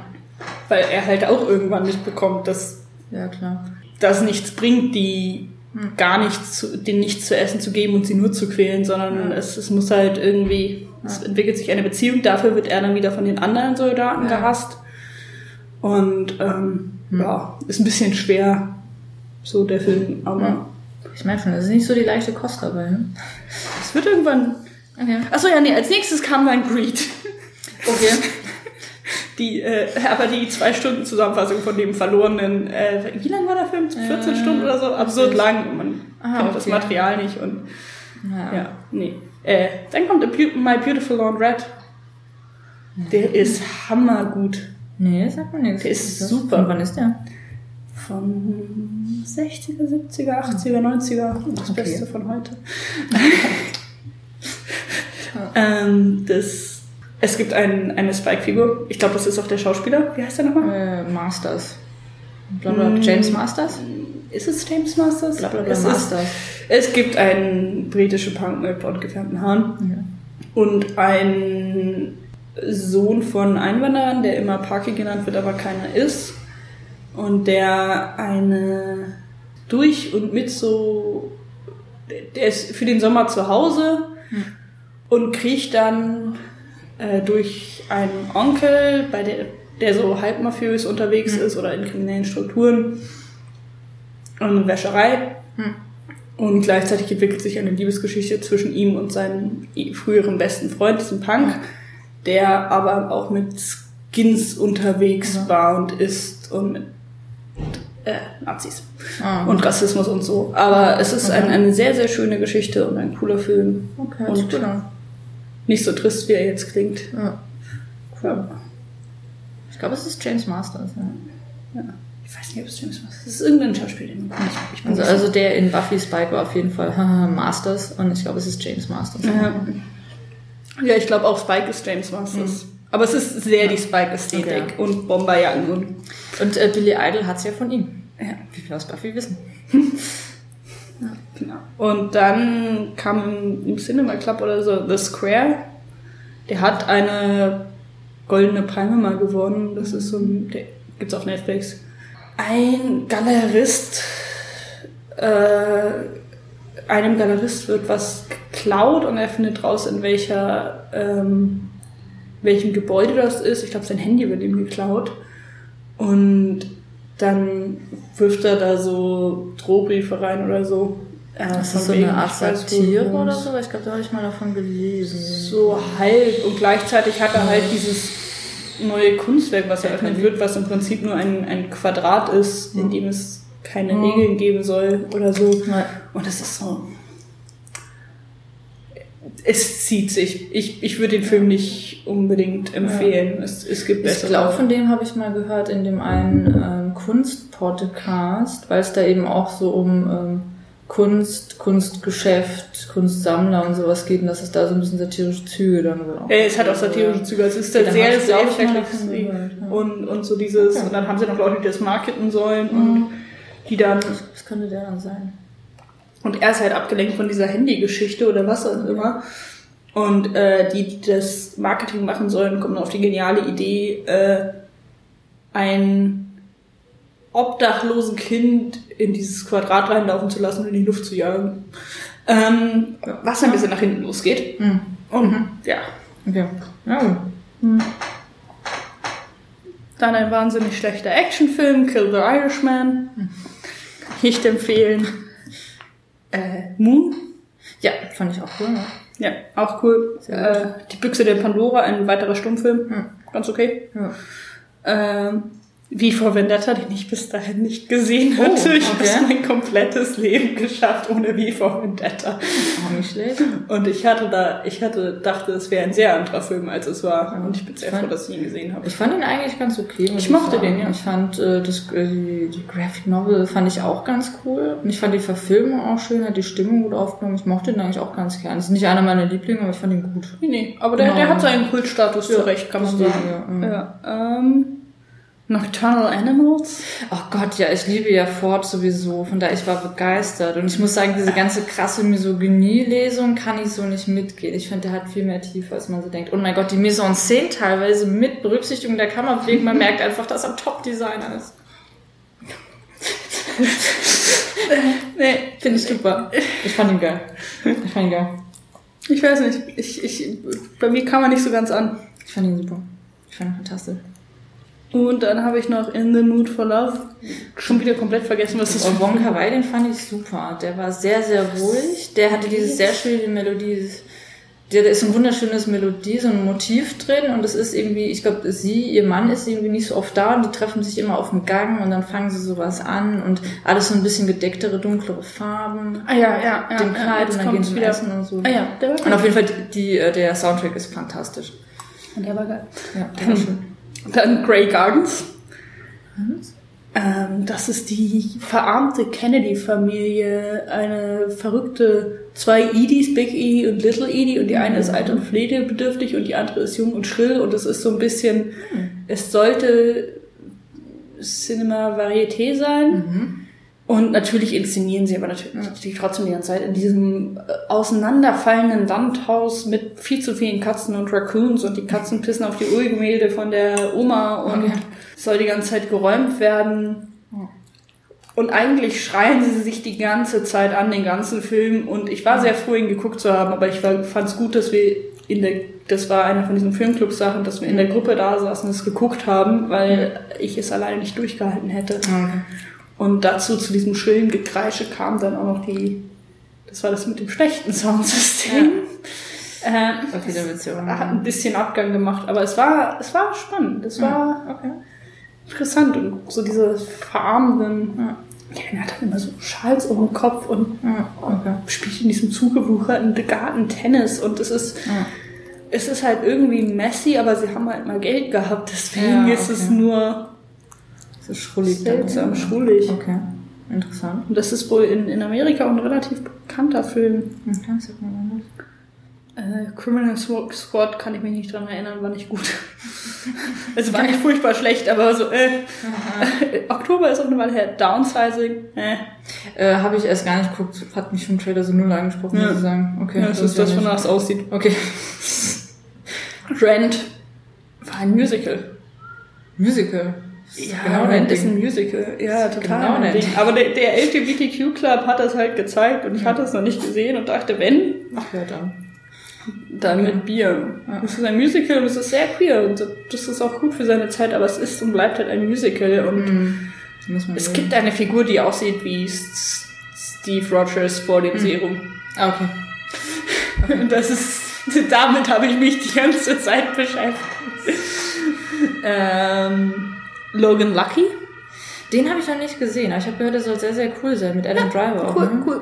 [0.69, 2.81] Weil er halt auch irgendwann mitbekommt, dass
[3.11, 3.65] ja klar.
[3.99, 5.49] das nichts bringt, die
[5.97, 9.31] gar nichts zu, denen nichts zu essen zu geben und sie nur zu quälen, sondern
[9.31, 13.11] es, es muss halt irgendwie, es entwickelt sich eine Beziehung, dafür wird er dann wieder
[13.11, 14.37] von den anderen Soldaten Ja.
[14.37, 14.77] gehasst.
[15.81, 18.75] Und ähm, ja, ist ein bisschen schwer,
[19.43, 20.67] so der Film, aber
[21.15, 22.89] Ich meine schon, das ist nicht so die leichte Kost dabei.
[22.91, 23.05] Ne?
[23.81, 24.55] es wird irgendwann.
[24.95, 25.17] Okay.
[25.31, 27.01] Achso, ja, nee, als nächstes kam dann Greed.
[27.85, 28.09] Okay.
[29.39, 33.65] Die, äh, aber die zwei Stunden Zusammenfassung von dem verlorenen, äh, wie lang war der
[33.65, 33.89] Film?
[33.89, 34.93] 14 Äh, Stunden oder so?
[34.93, 35.71] Absurd lang.
[35.71, 36.71] Und man Ah, kennt das okay.
[36.71, 37.67] Material nicht und
[38.31, 38.53] Ja.
[38.55, 39.15] Ja, nee.
[39.43, 41.65] Äh, dann kommt My Beautiful Laundrette.
[43.11, 44.69] Der ist hammergut.
[44.99, 45.81] Nee, sagt mir nichts.
[45.81, 46.57] Der ist Das- super.
[46.57, 47.19] Von wann ist der?
[47.95, 51.33] Von 60er, 70er, 80er, 90er.
[51.55, 51.81] Das Okay.
[51.81, 52.51] Beste von heute.
[55.55, 56.72] ähm, das,
[57.23, 58.85] es gibt ein, eine Spike-Figur.
[58.89, 60.11] Ich glaube, das ist auch der Schauspieler.
[60.17, 61.05] Wie heißt der nochmal?
[61.07, 61.77] Äh, Masters.
[62.59, 62.99] Blablabla.
[62.99, 63.01] Mm.
[63.01, 63.79] James Masters?
[64.29, 65.37] Ist es James Masters?
[65.37, 66.27] Blablabla es, ist, Masters.
[66.67, 69.73] es gibt einen britischen Punk mit blond gefärbten Haaren.
[69.89, 70.61] Ja.
[70.61, 72.17] und ein
[72.61, 76.33] Sohn von Einwanderern, der immer Parky genannt wird, aber keiner ist.
[77.15, 79.13] Und der eine
[79.69, 81.31] durch und mit so,
[82.35, 84.09] der ist für den Sommer zu Hause
[85.07, 86.37] und kriegt dann
[86.97, 89.45] äh, durch einen Onkel, bei der,
[89.81, 92.99] der so halbmafiös unterwegs ist oder in kriminellen Strukturen,
[94.39, 95.35] eine Wäscherei.
[95.57, 95.75] Hm.
[96.35, 101.53] Und gleichzeitig entwickelt sich eine Liebesgeschichte zwischen ihm und seinem früheren besten Freund, diesem Punk,
[102.25, 103.53] der aber auch mit
[104.11, 105.49] Skins unterwegs Ja.
[105.49, 106.83] war und ist und mit
[108.05, 108.83] äh, Nazis
[109.21, 110.51] Ah, und Rassismus und so.
[110.55, 111.53] Aber es ist ein, Okay.
[111.53, 113.89] eine sehr, sehr schöne Geschichte und ein cooler Film.
[113.97, 114.85] okay, und an.
[115.67, 117.01] Nicht so trist, wie er jetzt klingt.
[117.13, 117.39] Ja.
[118.23, 118.49] Ja.
[119.71, 120.91] Ich glaube, es ist James Masters.
[120.95, 121.81] Ja.
[121.81, 121.87] Ja.
[122.25, 123.27] Ich weiß nicht, ob es James Master ist.
[123.27, 124.13] Es ist irgendein Schauspieler.
[124.85, 126.89] Also, also der in Buffy Spike war auf jeden Fall
[127.35, 129.23] Masters und ich glaube, es ist James Masters.
[129.25, 129.53] Ja,
[130.83, 132.65] ja ich glaube auch Spike ist James Masters.
[132.91, 134.73] Aber es ist sehr die Spike-Ästhetik Okay.
[134.77, 135.95] und Bomberjacken und
[136.39, 138.03] Und äh, Billy Idol hat es ja von ihm.
[138.19, 139.37] ja, Wie wir aus Buffy wissen.
[141.37, 141.55] genau.
[141.77, 145.55] Und dann kam im, im Cinema Club oder so The Square.
[146.49, 147.65] Der hat eine
[148.27, 149.75] goldene Palme mal gewonnen.
[149.75, 150.63] Das ist so ein, der
[150.99, 151.81] gibt's auf Netflix.
[152.37, 154.03] Ein Galerist,
[155.17, 155.91] äh,
[156.87, 161.69] einem Galerist wird was geklaut und er findet raus, in welcher, ähm,
[162.41, 163.63] welchem Gebäude das ist.
[163.63, 165.11] Ich glaube, sein Handy wird ihm geklaut.
[165.97, 166.65] Und
[167.17, 167.77] dann
[168.17, 170.97] wirft er da so Drohbriefe rein oder so.
[171.35, 173.55] Äh, Das ist so eine Art Satire oder so.
[173.57, 175.19] Ich glaube, da habe ich mal davon gelesen.
[175.19, 178.09] So halb und gleichzeitig hat er halt dieses
[178.85, 183.07] neue Kunstwerk, was eröffnet wird, was im Prinzip nur ein, ein Quadrat ist, in dem
[183.07, 184.03] es keine Mhm.
[184.03, 185.45] Regeln geben soll oder so.
[186.13, 186.81] Und das ist so.
[189.45, 190.53] Es zieht sich.
[190.55, 193.41] Ich, ich würde den Film nicht unbedingt empfehlen.
[193.43, 194.29] Es, es gibt Ich bessere.
[194.29, 199.01] glaube, von dem habe ich mal gehört in dem einen ähm, Kunstpodcast, weil es da
[199.03, 200.41] eben auch so um ähm,
[200.87, 205.81] Kunst, Kunstgeschäft, Kunstsammler und sowas geht und dass es da so ein bisschen satirische Züge
[205.83, 207.43] dann so Ja, es hat auch satirische Züge.
[207.43, 208.83] Es ist da Ja, dann sehr ich, ich, selbstverständlich.
[208.85, 209.67] davon gehört, ja.
[209.69, 210.85] Und, und so dieses, Okay.
[210.85, 213.07] und dann haben sie noch Leute, die das marketen sollen und
[213.69, 213.99] die dann
[214.33, 215.33] Was könnte der dann sein?
[216.23, 219.23] Und er ist halt abgelenkt von dieser Handygeschichte oder was auch immer.
[219.93, 224.53] Und äh, die, die das Marketing machen sollen, kommen auf die geniale Idee, äh,
[225.53, 226.41] ein
[227.31, 231.65] obdachlosen Kind in dieses Quadrat reinlaufen zu lassen und in die Luft zu jagen.
[232.25, 234.59] Ähm, was ein bisschen nach hinten losgeht.
[234.59, 234.79] Hm.
[235.09, 235.77] Und ja,
[236.27, 236.45] Okay.
[236.85, 237.17] Ja, gut.
[239.99, 243.09] dann ein wahnsinnig schlechter Actionfilm, Kill the Irishman.
[243.15, 245.07] Kann ich nicht empfehlen.
[246.33, 247.13] Äh, Moon.
[247.81, 248.69] ja, fand ich auch cool.
[248.69, 248.79] Ne?
[249.19, 250.19] Ja, auch cool.
[250.27, 252.89] Äh, die Büchse der Pandora, ein weiterer Stummfilm.
[252.89, 253.05] Hm.
[253.31, 253.89] Ganz okay.
[253.93, 254.11] Ja.
[254.85, 255.43] Ähm,
[255.95, 258.73] wie vor Vendetta, den ich bis dahin nicht gesehen Oh, hatte.
[258.73, 259.09] Ich okay.
[259.15, 262.39] habe mein komplettes Leben geschafft ohne Wie vor Vendetta.
[262.39, 263.41] Auch nicht schlecht.
[263.67, 267.03] Und ich hatte da, ich hatte, dachte, es wäre ein sehr anderer Film, als es
[267.03, 267.39] war.
[267.45, 268.87] Und ich bin sehr Ich froh, dass ich ihn gesehen habe.
[268.87, 270.11] Ich fand ihn eigentlich ganz okay.
[270.17, 270.89] Ich mochte den, ja.
[270.89, 274.77] Ich fand äh, das, äh, die, die Graphic Novel fand ich auch ganz cool.
[274.83, 277.35] Und ich fand die Verfilmung auch schön, hat die Stimmung gut aufgenommen.
[277.35, 278.55] Ich mochte den eigentlich auch ganz gern.
[278.55, 280.37] Das ist nicht einer meiner Lieblinge, aber ich fand ihn gut.
[280.41, 281.15] Nee, nee, aber der, Ja.
[281.15, 283.61] der hat seinen Kultstatus Ja, zurecht, kann man sagen.
[283.61, 283.67] ja,
[284.03, 284.65] Ja, ähm,
[285.49, 286.83] Nocturnal Animals.
[287.11, 289.25] Oh Gott, ja, ich liebe ja Ford sowieso.
[289.25, 290.55] Von daher, ich war begeistert.
[290.55, 294.55] Und ich muss sagen, diese ganze krasse Misogynie-Lesung kann ich so nicht mitgehen.
[294.55, 296.31] Ich finde, der hat viel mehr Tiefe, als man so denkt.
[296.31, 299.65] Oh mein Gott, die Mise en Scène teilweise mit Berücksichtigung der Kammerbewegung.
[299.65, 301.53] Man merkt einfach, dass er Top-Designer ist.
[305.17, 306.31] Nee, Finde ich super.
[306.63, 307.21] Ich fand ihn geil.
[307.63, 308.27] Ich fand ihn geil.
[309.07, 309.77] ich weiß nicht.
[309.77, 310.37] Ich, ich,
[310.79, 311.99] bei mir kam er nicht so ganz an.
[312.25, 312.81] Ich fand ihn super.
[313.29, 313.97] Ich fand ihn fantastisch.
[314.93, 316.99] Und dann habe ich noch In the Mood for Love
[317.57, 319.89] schon wieder komplett vergessen, was das Und für ein Wong Film Kar Wai, den fand
[319.89, 320.57] ich super.
[320.61, 322.13] Der war sehr, sehr ruhig.
[322.15, 323.89] Der hatte diese sehr schöne Melodie.
[324.69, 328.51] da ist ein wunderschönes Melodie, so ein Motiv drin und es ist irgendwie, ich glaube,
[328.51, 331.31] sie, ihr Mann ist irgendwie nicht so oft da und die treffen sich immer auf
[331.31, 335.23] dem Gang und dann fangen sie sowas an und alles so ein bisschen gedecktere, dunklere
[335.23, 336.03] Farben.
[336.05, 336.77] Ah ja, ja, ja.
[336.77, 337.87] dem ja, Kleid jetzt und dann gehen sie wieder.
[337.87, 338.41] essen und so.
[338.43, 341.51] Ah ja, der war Und auf jeden Fall, die, die, äh, der Soundtrack ist fantastisch.
[342.15, 342.67] Der war geil.
[342.93, 343.72] Ja, der war schön.
[344.11, 345.25] Dann Grey Gardens.
[346.95, 354.39] Ähm, das ist die verarmte Kennedy-Familie, eine verrückte, zwei Edis, Big E und Little Edie,
[354.39, 357.39] und die eine ist alt und pflegebedürftig und die andere ist jung und schrill.
[357.41, 358.51] Und es ist so ein bisschen,
[359.07, 360.21] es sollte
[361.19, 363.42] Cinema Varieté sein.
[363.85, 369.65] Und natürlich inszenieren sie aber natürlich trotzdem die ganze Zeit in diesem äh, auseinanderfallenden Landhaus
[369.65, 373.51] mit viel zu vielen Katzen und Raccoons und die Katzen pissen auf die Ölgemälde von
[373.51, 374.71] der Oma und Okay.
[375.17, 377.09] soll die ganze Zeit geräumt werden.
[378.35, 381.87] Und eigentlich schreien sie sich die ganze Zeit an, den ganzen Film.
[381.87, 384.71] Und ich war sehr froh, ihn geguckt zu haben, aber ich fand es gut, dass
[384.71, 384.95] wir
[385.27, 388.67] in der, das war einer von diesen Filmclub-Sachen, dass wir in der Gruppe da saßen
[388.69, 391.97] und es geguckt haben, weil ich es alleine nicht durchgehalten hätte.
[391.97, 392.41] Okay.
[393.03, 396.03] Und dazu, zu diesem schrillen Gekreische, kam dann auch noch die,
[396.67, 398.71] das war das mit dem schlechten Soundsystem.
[399.65, 403.33] Äh, Okay, da wird's ja hat ein bisschen Abgang gemacht, aber es war, es war
[403.33, 403.85] spannend.
[403.85, 404.71] Es war, Okay.
[405.49, 408.17] interessant und so diese verarmenden, Ja.
[408.55, 411.53] ja, er hat dann immer so Schals um den Kopf und Ja, okay.
[411.67, 415.05] spielt in diesem zugewucherten Garten Tennis und es ist, Ja.
[415.71, 419.49] es ist halt irgendwie messy, aber sie haben halt mal Geld gehabt, deswegen Ja, ist
[419.49, 419.73] es okay.
[419.75, 420.29] nur
[421.27, 421.79] Das ist schrullig.
[421.79, 422.89] seltsam schrullig.
[422.89, 423.17] Okay.
[423.69, 424.29] Interessant.
[424.29, 427.23] Und das ist wohl in, in Amerika auch ein relativ bekannter Film.
[427.47, 428.65] Okay, mal was.
[429.35, 432.41] Äh, Criminal Squad kann ich mich nicht dran erinnern, war nicht gut.
[433.75, 435.61] Es war nicht furchtbar schlecht, aber so, äh,
[436.69, 437.67] Oktober ist auch eine Weile her.
[437.77, 438.97] Downsizing, äh.
[439.55, 440.85] Äh, Habe ich erst gar nicht geguckt.
[440.93, 442.47] Hat mich vom Trailer so null angesprochen, Ja.
[442.47, 442.99] muss ich sagen.
[443.01, 443.21] Okay.
[443.21, 444.45] Ja, das ist das, wonach es aussieht.
[444.51, 444.75] Okay.
[446.61, 446.99] Rent
[447.81, 448.71] war ein Musical.
[449.57, 450.13] Musical.
[450.55, 451.63] Ja, genau Rent ist ein Ding.
[451.65, 452.15] Musical.
[452.19, 452.99] Ja, total.
[453.01, 453.25] Genau Ding.
[453.35, 457.17] Aber der, der LGBTQ-Club hat das halt gezeigt und ich hatte es noch nicht gesehen
[457.17, 458.71] und dachte, wenn, Ach ja, dann.
[459.71, 460.13] dann Okay.
[460.13, 460.79] mit Bier.
[460.87, 461.01] Ja.
[461.03, 463.85] Es ist ein Musical und es ist sehr queer und das ist auch gut für
[463.85, 466.69] seine Zeit, aber es ist und bleibt halt ein Musical und Mhm.
[467.35, 467.53] Es sehen.
[467.53, 471.81] gibt eine Figur, die aussieht wie Steve Rogers vor dem Serum.
[472.15, 473.73] Ah, okay.
[473.81, 474.41] Und das ist,
[474.89, 477.17] damit habe ich mich die ganze Zeit beschäftigt.
[478.83, 479.92] ähm,
[480.33, 481.05] Logan Lucky.
[481.91, 484.15] Den habe ich noch nicht gesehen, aber ich habe gehört, der soll sehr, sehr cool
[484.15, 485.15] sein mit Adam Driver auch.
[485.15, 485.43] Cool, ne?
[485.45, 485.61] cool.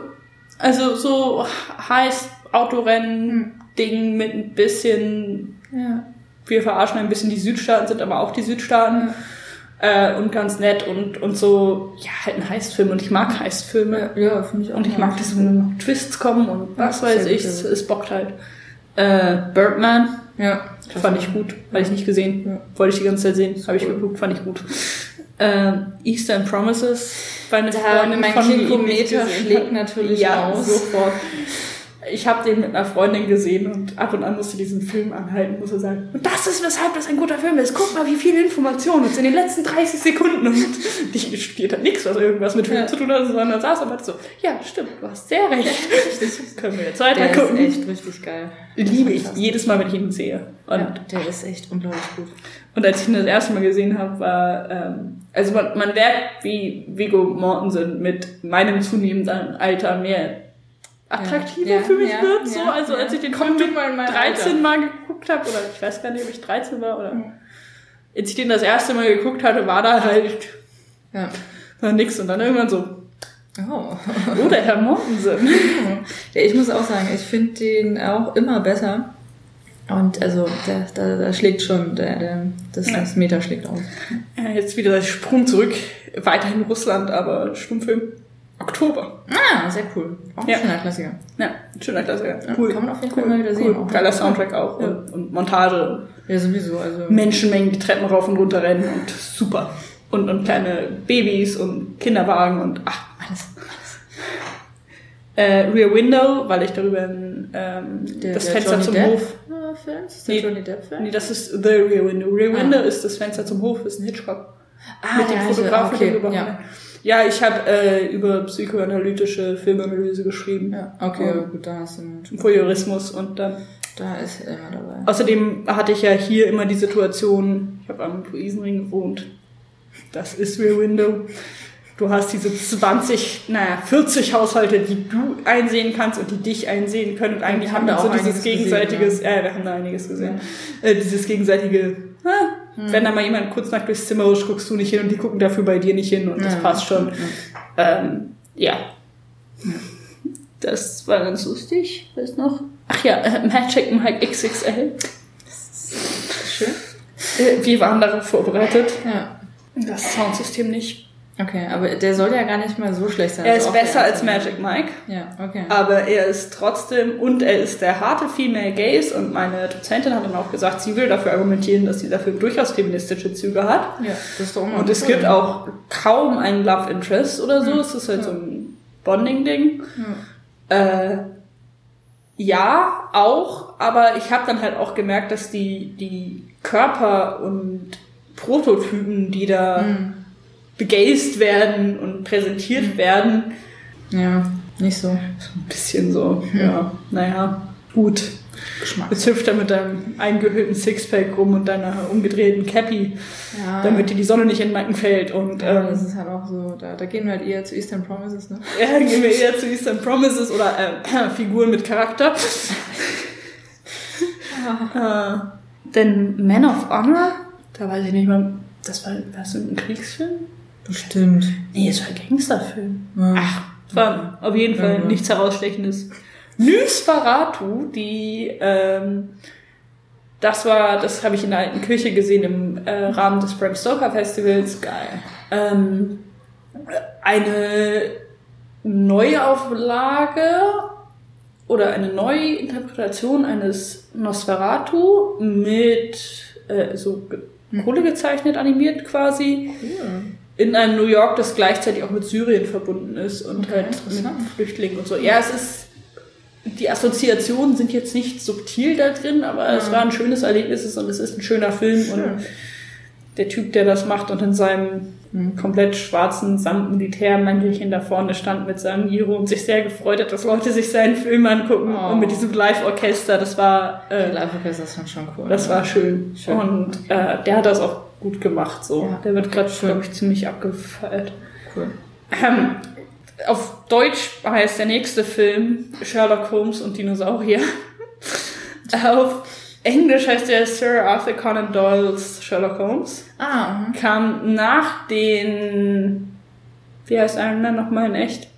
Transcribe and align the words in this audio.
Also 0.57 0.95
so 0.95 1.45
heiß 1.89 2.29
Autorennen-Ding 2.51 4.17
mit 4.17 4.33
ein 4.33 4.53
bisschen, 4.53 5.59
Ja. 5.71 6.05
wir 6.45 6.61
verarschen 6.61 6.99
ein 6.99 7.09
bisschen 7.09 7.29
die 7.29 7.39
Südstaaten, 7.39 7.87
sind 7.87 8.01
aber 8.01 8.19
auch 8.21 8.31
die 8.31 8.43
Südstaaten. 8.43 9.13
Äh, 9.83 10.13
und 10.15 10.31
ganz 10.31 10.59
nett 10.59 10.85
und, 10.87 11.19
und 11.23 11.35
so, 11.35 11.95
ja, 11.97 12.11
halt 12.27 12.35
ein 12.37 12.47
Heißfilm 12.47 12.91
und 12.91 13.01
ich 13.01 13.09
mag 13.09 13.39
Heißfilme. 13.39 14.11
Ja, 14.15 14.21
ja 14.21 14.43
finde 14.43 14.65
ich 14.65 14.73
auch. 14.73 14.77
Und 14.77 14.85
ich 14.85 14.99
mag 14.99 15.17
das, 15.17 15.35
wenn 15.35 15.57
noch 15.57 15.77
Twists 15.79 16.19
kommen 16.19 16.47
und 16.47 16.77
was 16.77 17.01
Ja, 17.01 17.07
weiß 17.07 17.25
ich, 17.25 17.43
es, 17.43 17.63
es 17.63 17.87
bockt 17.87 18.11
halt. 18.11 18.27
Äh, 18.95 19.37
Birdman 19.55 20.19
Ja. 20.37 20.61
Fand 20.99 21.17
ich 21.17 21.31
gut, 21.33 21.55
weil 21.71 21.83
ich 21.83 21.89
nicht 21.91 22.05
gesehen, 22.05 22.43
Ja. 22.45 22.61
wollte 22.75 22.93
ich 22.95 22.99
die 23.01 23.05
ganze 23.07 23.23
Zeit 23.23 23.35
sehen, 23.35 23.55
habe 23.67 23.77
ich 23.77 23.83
cool. 23.87 23.95
geguckt, 23.95 24.19
fand 24.19 24.33
ich 24.37 24.43
gut. 24.43 24.63
Äh, 25.37 25.71
Eastern 26.03 26.45
Promises, 26.45 27.13
weil 27.49 27.61
eine 27.63 27.71
Da, 27.71 27.79
Freundin 27.79 28.19
mein 28.19 28.33
von 28.33 28.43
gesehen 28.49 29.25
schlägt 29.45 29.71
natürlich 29.71 30.19
ja, 30.19 30.49
aus. 30.51 30.67
sofort. 30.67 31.13
Ich 32.11 32.25
habe 32.27 32.43
den 32.43 32.61
mit 32.61 32.69
einer 32.69 32.83
Freundin 32.83 33.27
gesehen 33.27 33.71
und 33.71 33.97
ab 33.99 34.13
und 34.13 34.23
an 34.23 34.35
musste 34.35 34.57
diesen 34.57 34.81
Film 34.81 35.13
anhalten, 35.13 35.59
musste 35.59 35.79
sagen, 35.79 36.09
und 36.13 36.25
das 36.25 36.47
ist 36.47 36.65
weshalb 36.65 36.95
das 36.95 37.07
ein 37.07 37.15
guter 37.17 37.37
Film 37.37 37.59
ist. 37.59 37.75
Guck 37.75 37.93
mal, 37.93 38.05
wie 38.07 38.15
viele 38.15 38.43
Informationen 38.43 39.05
uns 39.05 39.17
in 39.17 39.23
den 39.23 39.33
letzten 39.33 39.63
30 39.63 39.99
Sekunden 39.99 40.47
und 40.47 40.55
die 41.13 41.37
spielt 41.37 41.73
halt 41.73 41.83
nichts, 41.83 42.03
was 42.05 42.17
irgendwas 42.17 42.55
mit 42.55 42.65
Film 42.67 42.79
Ja. 42.79 42.87
zu 42.87 42.95
tun 42.95 43.11
hat, 43.11 43.27
sondern 43.27 43.61
saß 43.61 43.81
aber 43.83 43.99
so, 43.99 44.13
ja, 44.41 44.59
stimmt, 44.63 44.89
du 44.99 45.07
hast 45.07 45.29
sehr 45.29 45.49
recht. 45.51 45.69
Können 46.57 46.77
wir 46.79 46.85
jetzt 46.85 46.99
weiter 46.99 47.19
Der 47.19 47.31
ist 47.31 47.39
gucken. 47.39 47.57
echt 47.57 47.87
richtig 47.87 48.21
geil. 48.23 48.49
Liebe 48.75 49.11
ich 49.11 49.23
jedes 49.35 49.67
Mal, 49.67 49.77
wenn 49.79 49.87
ich 49.87 49.93
ihn 49.93 50.11
sehe. 50.11 50.47
Und 50.65 50.79
ja, 50.79 50.93
der 51.11 51.27
ist 51.27 51.43
echt 51.45 51.71
unglaublich 51.71 52.01
gut. 52.15 52.27
und 52.75 52.85
als 52.85 53.01
ich 53.03 53.09
ihn 53.09 53.13
das 53.15 53.25
erste 53.25 53.53
Mal 53.53 53.61
gesehen 53.61 53.97
habe, 53.99 54.19
war, 54.19 54.71
ähm, 54.71 55.17
also 55.33 55.53
man, 55.53 55.77
man 55.77 55.93
merkt, 55.93 56.43
wie 56.43 56.85
Viggo 56.89 57.23
Mortensen 57.25 58.01
mit 58.01 58.43
meinem 58.43 58.81
zunehmenden 58.81 59.55
Alter 59.57 59.97
mehr 59.99 60.40
attraktiver 61.11 61.69
Ja, 61.69 61.81
für 61.81 61.93
mich 61.95 62.11
ja, 62.11 62.21
wird. 62.21 62.47
So, 62.47 62.59
ja, 62.59 62.71
also 62.71 62.93
ja. 62.93 62.99
als 62.99 63.13
ich 63.13 63.19
den 63.19 63.33
Film 63.33 63.73
mal 63.73 63.89
in 63.91 63.95
mein 63.97 64.07
13 64.11 64.47
Alter. 64.47 64.61
Mal 64.61 64.79
geguckt 64.81 65.29
habe, 65.29 65.41
oder 65.49 65.59
ich 65.73 65.81
weiß 65.81 66.01
gar 66.01 66.11
nicht, 66.11 66.23
ob 66.23 66.29
ich 66.29 66.41
13 66.41 66.81
war, 66.81 66.97
oder 66.99 67.13
Ja. 67.13 67.33
als 68.17 68.29
ich 68.29 68.35
den 68.35 68.49
das 68.49 68.61
erste 68.61 68.93
Mal 68.93 69.15
geguckt 69.15 69.43
hatte, 69.43 69.65
war 69.67 69.81
da 69.83 70.03
halt 70.03 70.47
Ja. 71.13 71.29
war 71.79 71.91
nix 71.93 72.19
und 72.19 72.27
dann 72.27 72.39
irgendwann 72.41 72.69
so, 72.69 72.83
Oh. 73.69 73.97
oh, 74.45 74.47
der 74.47 74.61
Herr 74.61 74.81
Mortensen. 74.81 75.37
Ja, 76.33 76.41
ich 76.41 76.53
muss 76.53 76.69
auch 76.69 76.83
sagen, 76.85 77.09
ich 77.13 77.19
finde 77.21 77.53
den 77.53 77.99
auch 77.99 78.33
immer 78.37 78.61
besser. 78.61 79.13
Und 79.89 80.21
also, 80.21 80.47
der, 80.67 80.87
da, 80.93 81.17
da 81.17 81.33
schlägt 81.33 81.61
schon, 81.61 81.95
der, 81.97 82.17
der, 82.17 82.45
das, 82.73 82.87
das 82.87 83.17
Meter 83.17 83.41
schlägt 83.41 83.67
aus. 83.67 83.81
jetzt 84.55 84.77
wieder 84.77 84.91
der 84.91 85.01
Sprung 85.01 85.45
zurück, 85.45 85.73
weiterhin 86.15 86.61
Russland, 86.61 87.11
aber 87.11 87.53
Stummfilm. 87.55 88.01
Oktober. 88.61 89.23
Ah, 89.29 89.69
sehr 89.69 89.83
cool. 89.95 90.17
Auch 90.35 90.43
ein 90.43 90.49
Ja. 90.49 90.57
schöner 90.59 90.77
Klassiker. 90.77 91.11
Ja, 91.37 91.49
schöner 91.79 92.03
Klassiker. 92.03 92.39
Ja, 92.47 92.55
Cool. 92.57 92.73
kann 92.73 92.85
man 92.85 92.95
auf 92.95 93.01
jeden 93.01 93.13
Fall 93.13 93.25
mal 93.25 93.39
wieder 93.39 93.53
sehen. 93.55 93.75
Cool. 93.77 93.87
Geiler 93.91 94.11
Soundtrack 94.11 94.53
auch 94.53 94.79
Ja. 94.79 94.87
und, 94.87 95.13
und 95.13 95.33
Montage. 95.33 96.07
Ja, 96.27 96.39
sowieso. 96.39 96.77
Also, 96.79 97.05
Menschenmengen, 97.09 97.71
die 97.71 97.79
Treppen 97.79 98.05
rauf 98.05 98.27
und 98.27 98.37
runter 98.37 98.61
rennen 98.63 98.83
und 98.83 99.09
super. 99.09 99.71
Und, 100.11 100.29
und 100.29 100.43
kleine 100.43 100.89
Babys 101.07 101.55
und 101.57 101.99
Kinderwagen 101.99 102.61
und 102.61 102.81
ach, 102.85 103.05
alles. 103.27 103.47
Äh, 105.35 105.69
Rear 105.71 105.93
Window, 105.93 106.43
weil 106.47 106.63
ich 106.63 106.71
darüber 106.71 106.99
ähm, 107.03 107.49
Der- 107.53 108.33
das 108.33 108.45
der 108.45 108.53
Fenster 108.53 108.71
Johnny 108.73 108.83
zum 108.83 108.93
Depp? 108.93 109.05
Hof. 109.13 109.33
Ah, 109.49 109.73
Film? 109.75 110.05
Ist 110.05 110.27
der 110.27 110.35
Nee. 110.35 110.41
Johnny 110.41 110.61
Depp-Film? 110.63 111.03
Nee, 111.03 111.11
das 111.11 111.31
ist 111.31 111.51
The 111.63 111.69
Rear 111.69 112.05
Window. 112.05 112.29
Rear 112.29 112.51
Ah. 112.53 112.59
Window 112.61 112.79
ist 112.81 113.03
das 113.05 113.17
Fenster 113.17 113.45
zum 113.45 113.61
Hof, 113.61 113.85
ist 113.85 113.99
ein 113.99 114.05
Hitchcock. 114.05 114.53
Ah, 115.01 115.17
mit 115.17 115.29
dem 115.29 115.35
ja, 115.37 115.41
Fotografen 115.43 115.95
okay, 115.95 116.09
darüber. 116.11 116.33
ja. 116.33 116.59
Ja, 117.03 117.25
ich 117.27 117.41
habe 117.43 117.67
äh, 117.69 118.07
über 118.07 118.41
psychoanalytische 118.45 119.57
Filmanalyse 119.57 120.23
geschrieben. 120.23 120.71
Ja, 120.73 120.93
okay, 120.99 121.25
Ja. 121.27 121.35
ja. 121.35 121.41
gut, 121.43 121.65
da 121.65 121.79
hast 121.79 121.97
du 121.99 122.01
einen- 122.03 122.23
Voyeurismus 122.43 123.11
und 123.11 123.37
dann 123.39 123.57
Da 123.97 124.15
ist 124.15 124.41
er 124.45 124.57
immer 124.57 124.71
dabei. 124.71 125.09
Außerdem 125.11 125.63
hatte 125.67 125.91
ich 125.91 126.01
ja 126.01 126.11
hier 126.11 126.47
immer 126.47 126.65
die 126.65 126.75
Situation, 126.75 127.79
ich 127.83 127.89
habe 127.89 128.03
am 128.03 128.23
Luisenring 128.31 128.85
gewohnt. 128.85 129.25
Das 130.13 130.33
ist 130.35 130.59
Rear 130.59 130.79
Window. 130.79 131.25
Du 131.97 132.09
hast 132.09 132.31
diese 132.33 132.51
20, 132.55 133.49
naja, 133.49 133.77
40 133.85 134.33
Haushalte, 134.33 134.79
die 134.79 135.07
du 135.07 135.35
einsehen 135.43 135.93
kannst 135.95 136.19
und 136.19 136.31
die 136.31 136.37
dich 136.37 136.67
einsehen 136.67 137.15
können. 137.15 137.35
Und 137.35 137.43
eigentlich 137.43 137.71
haben 137.71 137.85
wir 137.85 137.97
so 137.99 138.09
dieses 138.09 138.41
gegenseitiges, 138.43 139.19
gesehen, 139.19 139.25
äh, 139.25 139.43
wir 139.43 139.53
haben 139.53 139.65
da 139.65 139.75
einiges 139.75 140.07
gesehen, 140.07 140.39
äh, 140.81 140.95
dieses 140.95 141.27
gegenseitige, 141.27 141.95
ah, 142.23 142.29
wenn 142.87 143.03
da 143.03 143.11
mal 143.11 143.23
jemand 143.23 143.51
kurz 143.51 143.71
nackt 143.71 143.87
durchs 143.87 144.07
Zimmer 144.07 144.23
rutscht, 144.23 144.47
guckst 144.47 144.69
du 144.69 144.75
nicht 144.75 144.89
hin 144.89 145.01
und 145.01 145.09
die 145.09 145.17
gucken 145.17 145.39
dafür 145.39 145.63
bei 145.63 145.79
dir 145.79 145.93
nicht 145.93 146.09
hin 146.09 146.27
und 146.29 146.43
das 146.43 146.59
passt 146.61 146.87
schon. 146.87 147.11
Ja. 147.77 147.99
Ähm, 147.99 148.35
ja. 148.55 148.77
Das 150.59 151.07
war 151.07 151.19
ganz 151.19 151.45
lustig. 151.45 152.11
Was 152.15 152.37
noch? 152.37 152.61
Ach 152.87 153.03
ja, 153.03 153.17
äh, 153.21 153.47
Magic 153.47 153.91
Mike 153.91 154.25
XXL. 154.27 154.93
Schön. 156.47 156.69
Äh, 157.39 157.63
Wir 157.65 157.79
waren 157.79 158.01
darauf 158.01 158.27
vorbereitet. 158.27 158.91
Ja. 159.05 159.39
Das 159.75 160.13
Soundsystem 160.13 160.69
nicht. 160.69 161.10
Okay, 161.39 161.65
aber 161.73 161.87
der 161.95 162.13
soll 162.13 162.31
ja 162.35 162.43
gar 162.43 162.57
nicht 162.57 162.77
mal 162.77 162.93
so 162.93 163.09
schlecht 163.09 163.35
sein. 163.35 163.45
Er 163.45 163.53
Also 163.53 163.67
ist 163.67 163.73
der 163.73 163.81
besser 163.81 164.01
als 164.01 164.21
erste. 164.21 164.25
Magic 164.25 164.59
Mike, 164.61 164.89
Ja, 165.07 165.27
okay. 165.43 165.63
aber 165.69 166.01
er 166.07 166.27
ist 166.27 166.53
trotzdem, 166.53 167.19
und 167.19 167.41
er 167.41 167.59
ist 167.63 167.81
der 167.81 167.99
harte 167.99 168.27
Female 168.27 168.73
Gaze 168.73 169.15
und 169.15 169.33
meine 169.33 169.67
Dozentin 169.69 170.13
hat 170.13 170.23
dann 170.23 170.35
auch 170.35 170.51
gesagt, 170.51 170.81
sie 170.81 170.95
will 170.95 171.07
dafür 171.07 171.31
argumentieren, 171.31 171.85
dass 171.85 171.97
dieser 171.99 172.19
Film 172.19 172.37
durchaus 172.39 172.71
feministische 172.73 173.33
Züge 173.33 173.63
hat. 173.63 173.81
Ja, 174.03 174.09
das 174.37 174.39
ist 174.47 174.55
doch 174.55 174.63
immer 174.67 174.79
Und 174.79 174.89
es 174.89 175.05
gibt 175.05 175.25
auch 175.25 175.67
kaum 175.89 176.37
einen 176.37 176.63
Love 176.63 176.91
Interest 176.91 177.41
oder 177.41 177.63
so. 177.63 177.71
Ja. 177.71 177.77
Es 177.81 177.95
ist 177.95 178.07
halt 178.09 178.19
Ja. 178.19 178.25
so 178.25 178.31
ein 178.31 178.77
Bonding-Ding. 179.03 179.81
Ja. 180.69 180.77
Äh, 181.13 181.17
ja, 182.37 183.09
auch, 183.13 183.79
aber 183.79 184.15
ich 184.17 184.31
habe 184.31 184.43
dann 184.47 184.61
halt 184.61 184.75
auch 184.77 184.95
gemerkt, 184.95 185.31
dass 185.31 185.49
die, 185.51 185.93
die 185.97 186.43
Körper 186.63 187.39
und 187.41 187.91
Prototypen, 188.35 189.31
die 189.31 189.45
da 189.45 189.81
Mhm. 189.81 190.13
Begazed 190.81 191.39
werden 191.39 191.99
und 191.99 192.23
präsentiert 192.23 192.97
werden, 192.97 193.43
Ja, 194.09 194.49
nicht 194.79 194.97
so. 194.97 195.09
ein 195.09 195.35
bisschen 195.69 196.11
so, 196.11 196.43
ja, 196.57 196.91
naja, 197.11 197.61
gut. 197.93 198.23
Geschmack. 198.79 199.07
Jetzt 199.11 199.25
hüpft 199.27 199.47
er 199.47 199.53
mit 199.55 199.69
deinem 199.71 200.15
eingehüllten 200.19 200.73
Sixpack 200.75 201.35
rum 201.37 201.53
und 201.53 201.65
deiner 201.67 201.93
umgedrehten 202.11 202.65
Cappy, 202.65 203.17
Ja. 203.57 203.81
damit 203.83 204.09
dir 204.09 204.15
die 204.15 204.23
Sonne 204.23 204.45
nicht 204.45 204.59
in 204.59 204.67
den 204.69 204.73
Nacken 204.73 204.93
fällt. 204.95 205.31
Und 205.31 205.61
ja, 205.63 205.81
ähm, 205.81 205.87
das 205.89 206.03
ist 206.03 206.15
halt 206.15 206.27
auch 206.27 206.47
so, 206.47 206.75
da, 206.79 206.95
da 206.95 207.05
gehen 207.05 207.25
wir 207.25 207.33
halt 207.33 207.45
eher 207.47 207.63
zu 207.63 207.75
Eastern 207.75 208.03
Promises, 208.03 208.49
ne? 208.51 208.59
Ja, 208.79 208.99
gehen 208.99 209.21
wir 209.23 209.31
eher 209.35 209.57
zu 209.57 209.67
Eastern 209.67 209.99
Promises 210.01 210.49
oder 210.51 210.73
äh, 210.77 211.29
Figuren 211.35 211.69
mit 211.71 211.83
Charakter. 211.83 212.33
äh, 214.95 215.37
denn 215.95 216.45
Man 216.45 216.65
of 216.65 216.89
Honor, 216.89 217.31
da 217.73 217.87
weiß 217.89 218.05
ich 218.07 218.13
nicht 218.13 218.27
mal, 218.27 218.53
das 218.85 219.05
war, 219.05 219.13
war 219.13 219.21
das 219.37 219.55
ein 219.55 219.75
Kriegsfilm? 219.75 220.39
Bestimmt. 220.85 221.45
Nee, 221.73 221.89
es 221.89 222.01
war 222.01 222.07
ein 222.09 222.29
Gangsterfilm. 222.29 223.07
Ja. 223.15 223.33
Ach, 223.37 223.61
es 223.87 223.95
war 223.95 224.37
auf 224.41 224.55
jeden 224.55 224.75
Fall 224.75 224.99
Ja, 225.01 225.05
nichts 225.05 225.29
herausstechendes. 225.29 226.09
Nosferatu, 226.57 227.87
die, 227.93 228.51
ähm, 228.59 229.29
das 230.39 230.65
war, 230.65 230.99
das 230.99 231.23
habe 231.23 231.35
ich 231.35 231.43
in 231.43 231.51
der 231.51 231.59
alten 231.59 231.81
Kirche 231.81 232.13
gesehen 232.13 232.43
im 232.43 232.77
äh, 232.85 233.05
Rahmen 233.05 233.39
des 233.39 233.53
Bram 233.53 233.75
Stoker 233.75 234.11
Festivals. 234.11 234.81
Geil. 234.81 235.07
Ähm, 235.51 236.19
eine 237.21 238.11
Neuauflage 238.83 240.41
oder 241.67 241.93
eine 241.93 242.09
Neuinterpretation 242.09 243.45
eines 243.45 244.09
Nosferatu 244.13 245.39
mit 245.39 246.17
äh, 246.67 246.97
so 246.97 247.27
Kohle 247.85 248.03
gezeichnet, 248.03 248.57
animiert 248.57 249.05
quasi 249.05 249.71
in 250.61 250.75
einem 250.75 250.95
New 250.97 251.05
York, 251.07 251.35
das 251.37 251.55
gleichzeitig 251.55 252.03
auch 252.03 252.09
mit 252.11 252.23
Syrien 252.23 252.65
verbunden 252.65 253.17
ist 253.17 253.41
und 253.41 253.65
Okay, 253.67 253.83
halt 253.85 253.87
mit. 254.09 254.25
Flüchtlingen 254.55 254.97
und 254.99 255.07
so. 255.07 255.15
Ja, 255.15 255.39
es 255.39 255.49
ist, 255.53 255.85
die 256.65 256.89
Assoziationen 256.89 257.75
sind 257.75 257.91
jetzt 257.93 258.13
nicht 258.13 258.41
subtil 258.41 258.95
da 258.97 259.09
drin, 259.09 259.43
aber 259.43 259.69
es 259.69 259.91
war 259.91 260.01
ein 260.01 260.11
schönes 260.11 260.43
Erlebnis 260.43 260.95
und 260.97 261.09
es 261.09 261.19
ist 261.19 261.37
ein 261.37 261.41
schöner 261.41 261.71
Film 261.71 262.03
Schön. 262.03 262.23
und 262.23 262.41
der 263.37 263.47
Typ, 263.49 263.73
der 263.73 263.85
das 263.85 264.05
macht 264.05 264.29
und 264.29 264.41
in 264.41 264.53
seinem 264.53 265.13
komplett 265.59 265.95
schwarzen 265.95 266.57
Samtmilitärmäntelchen 266.57 267.89
da 267.89 268.01
vorne 268.01 268.33
stand 268.33 268.67
mit 268.67 268.79
seinem 268.81 269.07
Iro 269.09 269.35
und 269.37 269.47
sich 269.47 269.63
sehr 269.63 269.81
gefreut 269.83 270.19
hat, 270.19 270.31
dass 270.33 270.43
Leute 270.43 270.71
sich 270.73 270.91
seinen 270.91 271.15
Film 271.15 271.45
angucken 271.45 271.95
Oh. 271.97 272.11
und 272.11 272.19
mit 272.19 272.29
diesem 272.31 272.51
Live-Orchester, 272.51 273.37
das 273.37 273.57
war, 273.57 274.03
äh, 274.11 274.29
Live-Orchester 274.33 274.83
ist 274.83 275.09
schon 275.09 275.27
cool. 275.37 275.47
das 275.47 275.69
war 275.69 275.85
schön. 275.85 276.35
Schön. 276.35 276.57
Und 276.59 276.91
äh, 277.09 277.41
der 277.45 277.55
hat 277.57 277.65
das 277.65 277.79
auch 277.79 278.01
gut 278.21 278.39
gemacht, 278.39 278.85
so. 278.85 279.03
Ja. 279.03 279.19
Der 279.23 279.35
wird 279.35 279.51
gerade, 279.51 279.69
glaube 279.69 280.01
ich, 280.01 280.11
ziemlich 280.11 280.47
abgefeiert. 280.47 281.33
cool. 281.75 281.91
Ähm, 282.31 282.75
auf 283.47 283.85
Deutsch 283.89 284.29
heißt 284.45 284.79
der 284.79 284.85
nächste 284.85 285.23
Film 285.23 285.93
Sherlock 286.01 286.51
Holmes 286.51 286.81
und 286.81 286.97
Dinosaurier. 286.97 287.59
auf 289.05 289.43
Englisch 289.83 290.27
heißt 290.27 290.47
der 290.47 290.65
Sir 290.65 291.03
Arthur 291.03 291.33
Conan 291.33 291.73
Doyle's 291.73 292.41
Sherlock 292.43 292.77
Holmes. 292.77 293.25
Ah, 293.37 293.87
mhm. 293.87 293.93
Kam 293.93 294.53
nach 294.53 295.07
den, 295.07 296.37
wie 297.07 297.19
heißt 297.19 297.37
Iron 297.37 297.61
Man 297.61 297.75
nochmal 297.75 298.05
in 298.05 298.15
echt? 298.15 298.51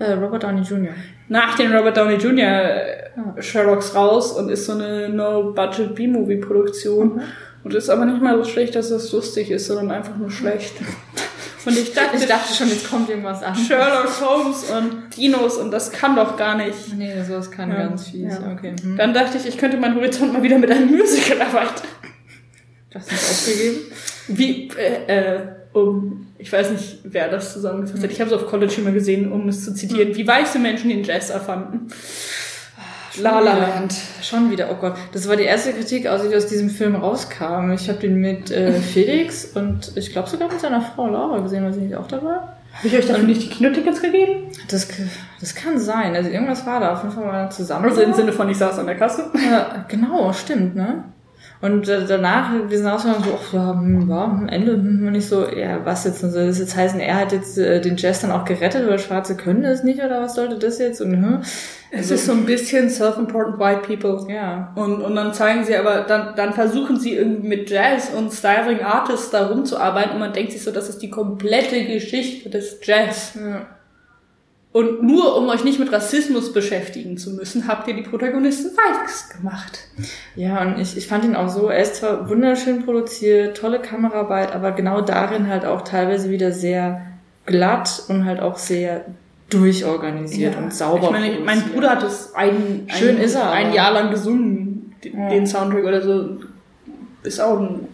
äh, 0.00 0.12
Robert 0.12 0.42
Downey 0.42 0.62
Jr. 0.62 0.94
Nach 1.28 1.54
den 1.54 1.72
Robert 1.72 1.96
Downey 1.96 2.16
Jr. 2.16 2.48
äh, 2.48 3.42
Sherlocks 3.42 3.94
raus 3.94 4.32
und 4.32 4.48
ist 4.48 4.66
so 4.66 4.72
eine 4.72 5.08
No-Budget 5.08 5.94
B-Movie-Produktion. 5.94 7.20
Und 7.62 7.74
ist 7.74 7.90
aber 7.90 8.06
nicht 8.06 8.22
mal 8.22 8.36
so 8.42 8.44
schlecht, 8.50 8.74
dass 8.74 8.90
es 8.90 9.12
lustig 9.12 9.50
ist, 9.50 9.66
sondern 9.66 9.90
einfach 9.90 10.16
nur 10.16 10.30
schlecht. 10.30 10.74
Und 11.66 11.76
ich 11.76 11.92
dachte, 11.92 12.16
Ich 12.16 12.26
dachte 12.26 12.54
schon, 12.54 12.68
jetzt 12.68 12.88
kommt 12.88 13.10
irgendwas 13.10 13.42
an. 13.42 13.54
Sherlock 13.54 14.18
Holmes 14.22 14.64
und 14.70 15.14
Dinos 15.14 15.58
und 15.58 15.70
das 15.70 15.92
kann 15.92 16.16
doch 16.16 16.34
gar 16.38 16.56
nicht. 16.56 16.96
Nee, 16.96 17.22
sowas 17.22 17.50
kann 17.50 17.68
Ja. 17.70 17.86
ganz 17.86 18.08
fies. 18.08 18.32
Ja. 18.32 18.52
Okay. 18.52 18.74
Hm. 18.82 18.96
Dann 18.96 19.12
dachte 19.12 19.36
ich, 19.36 19.44
ich 19.46 19.58
könnte 19.58 19.76
meinen 19.76 19.94
Horizont 19.96 20.32
mal 20.32 20.42
wieder 20.42 20.56
mit 20.56 20.70
einem 20.70 20.90
Musical 20.90 21.36
erweitern. 21.38 21.86
Das 22.90 23.06
aufgegeben? 23.10 23.76
Wie, 24.28 24.68
äh, 24.70 25.34
äh, 25.36 25.40
um, 25.74 26.28
ich 26.38 26.50
weiß 26.50 26.70
nicht, 26.70 27.00
wer 27.04 27.28
das 27.28 27.52
zusammengefasst 27.52 28.02
hat. 28.02 28.10
Ich 28.10 28.20
habe 28.22 28.34
es 28.34 28.36
auf 28.42 28.48
College 28.48 28.76
immer 28.78 28.92
gesehen, 28.92 29.30
um 29.30 29.46
es 29.48 29.62
zu 29.64 29.74
zitieren, 29.74 30.16
wie 30.16 30.26
weiße 30.26 30.58
Menschen 30.58 30.88
den 30.88 31.04
Jazz 31.04 31.28
erfanden. 31.28 31.88
La 33.18 33.40
La 33.40 33.56
Land. 33.56 33.94
Schon 34.22 34.50
wieder, 34.50 34.68
oh 34.70 34.76
Gott. 34.80 34.94
Das 35.12 35.28
war 35.28 35.36
die 35.36 35.44
erste 35.44 35.72
Kritik, 35.72 36.06
als 36.06 36.24
ich 36.24 36.34
aus 36.34 36.46
diesem 36.46 36.70
Film 36.70 36.94
rauskam. 36.94 37.72
Ich 37.72 37.88
habe 37.88 37.98
den 37.98 38.16
mit 38.16 38.50
äh, 38.50 38.72
Felix 38.80 39.44
und 39.44 39.92
ich 39.96 40.12
glaube 40.12 40.28
sogar 40.28 40.48
mit 40.48 40.60
seiner 40.60 40.80
Frau 40.80 41.08
Laura 41.08 41.38
gesehen, 41.40 41.64
war 41.64 41.72
sie 41.72 41.80
nicht 41.80 41.96
auch 41.96 42.06
dabei? 42.06 42.36
Habe 42.72 42.86
ich 42.86 42.96
euch 42.96 43.06
dafür 43.06 43.24
nicht 43.24 43.42
die 43.42 43.48
Kinotickets 43.48 44.00
gegeben? 44.00 44.52
Das, 44.68 44.86
das 45.40 45.54
kann 45.54 45.78
sein. 45.78 46.14
Also 46.14 46.30
irgendwas 46.30 46.64
war 46.66 46.78
da 46.78 46.92
auf 46.92 47.02
jeden 47.02 47.14
Fall 47.14 47.24
mal 47.24 47.50
zusammen. 47.50 47.86
Also 47.86 48.00
im 48.00 48.14
Sinne 48.14 48.32
von, 48.32 48.48
ich 48.48 48.58
saß 48.58 48.78
an 48.78 48.86
der 48.86 48.96
Kasse. 48.96 49.30
Ja, 49.34 49.84
genau, 49.88 50.32
stimmt, 50.32 50.76
ne? 50.76 51.04
Und 51.62 51.88
äh, 51.88 52.06
danach, 52.06 52.52
wir 52.68 52.78
sind 52.78 52.86
ausgegangen 52.86 53.22
so, 53.22 53.38
ach 53.38 53.52
ja, 53.52 53.72
hm, 53.72 54.08
ja, 54.08 54.24
am 54.24 54.48
Ende 54.48 54.72
hm, 54.72 55.06
und 55.06 55.14
ich 55.14 55.28
so, 55.28 55.46
ja, 55.46 55.84
was 55.84 56.04
jetzt? 56.04 56.24
Und 56.24 56.30
so, 56.30 56.38
das 56.38 56.58
jetzt 56.58 56.74
heißen, 56.74 56.98
er 57.00 57.16
hat 57.16 57.32
jetzt 57.32 57.58
äh, 57.58 57.80
den 57.82 57.98
Jazz 57.98 58.20
dann 58.22 58.32
auch 58.32 58.46
gerettet, 58.46 58.88
weil 58.88 58.98
Schwarze 58.98 59.36
können 59.36 59.62
das 59.62 59.84
nicht, 59.84 60.02
oder 60.02 60.22
was 60.22 60.36
sollte 60.36 60.58
das 60.58 60.78
jetzt? 60.78 61.02
Und 61.02 61.12
hm, 61.12 61.42
Es 61.90 62.10
ist 62.10 62.24
so 62.24 62.32
ein 62.32 62.46
bisschen 62.46 62.88
self-important 62.88 63.58
white 63.58 63.82
people. 63.86 64.32
ja. 64.32 64.72
Und, 64.74 65.02
und 65.02 65.14
dann 65.14 65.34
zeigen 65.34 65.64
sie 65.64 65.76
aber, 65.76 66.00
dann, 66.02 66.34
dann 66.34 66.54
versuchen 66.54 66.98
sie 66.98 67.14
irgendwie 67.14 67.48
mit 67.48 67.68
Jazz 67.68 68.10
und 68.16 68.32
Styling 68.32 68.80
Artists 68.80 69.30
da 69.30 69.48
rumzuarbeiten 69.48 70.12
und 70.12 70.20
man 70.20 70.32
denkt 70.32 70.52
sich 70.52 70.62
so, 70.62 70.70
das 70.70 70.88
ist 70.88 71.02
die 71.02 71.10
komplette 71.10 71.84
Geschichte 71.84 72.48
des 72.48 72.78
Jazz. 72.82 73.34
ja. 73.34 73.66
Und 74.72 75.02
nur 75.02 75.36
um 75.36 75.48
euch 75.48 75.64
nicht 75.64 75.80
mit 75.80 75.90
Rassismus 75.90 76.52
beschäftigen 76.52 77.16
zu 77.16 77.30
müssen, 77.30 77.66
habt 77.66 77.88
ihr 77.88 77.94
die 77.94 78.02
Protagonisten 78.02 78.70
weiß 78.70 79.30
gemacht. 79.30 79.80
Ja, 80.36 80.62
und 80.62 80.78
ich, 80.78 80.96
ich 80.96 81.08
fand 81.08 81.24
ihn 81.24 81.34
auch 81.34 81.48
so, 81.48 81.68
er 81.68 81.82
ist 81.82 81.96
zwar 81.96 82.28
wunderschön 82.28 82.84
produziert, 82.84 83.56
tolle 83.56 83.80
Kameraarbeit, 83.80 84.54
aber 84.54 84.70
genau 84.70 85.00
darin 85.00 85.48
halt 85.48 85.64
auch 85.64 85.82
teilweise 85.82 86.30
wieder 86.30 86.52
sehr 86.52 87.04
glatt 87.46 88.04
und 88.08 88.24
halt 88.26 88.38
auch 88.40 88.58
sehr 88.58 89.06
durchorganisiert 89.50 90.56
und 90.56 90.72
sauber. 90.72 91.06
Ich 91.06 91.10
meine, 91.10 91.40
mein. 91.40 91.62
Bruder 91.72 91.90
hat 91.90 92.04
es 92.04 92.32
ein, 92.36 92.86
ein, 92.86 92.96
Schön 92.96 93.18
ist 93.18 93.34
er, 93.34 93.50
ein 93.50 93.72
Jahr 93.72 93.92
lang 93.92 94.10
gesungen, 94.10 94.94
den, 95.02 95.18
Ja. 95.18 95.28
den 95.30 95.46
Soundtrack 95.48 95.84
oder 95.84 96.00
so. 96.00 96.36
Ist 97.24 97.40
auch 97.40 97.58
ein, 97.58 97.88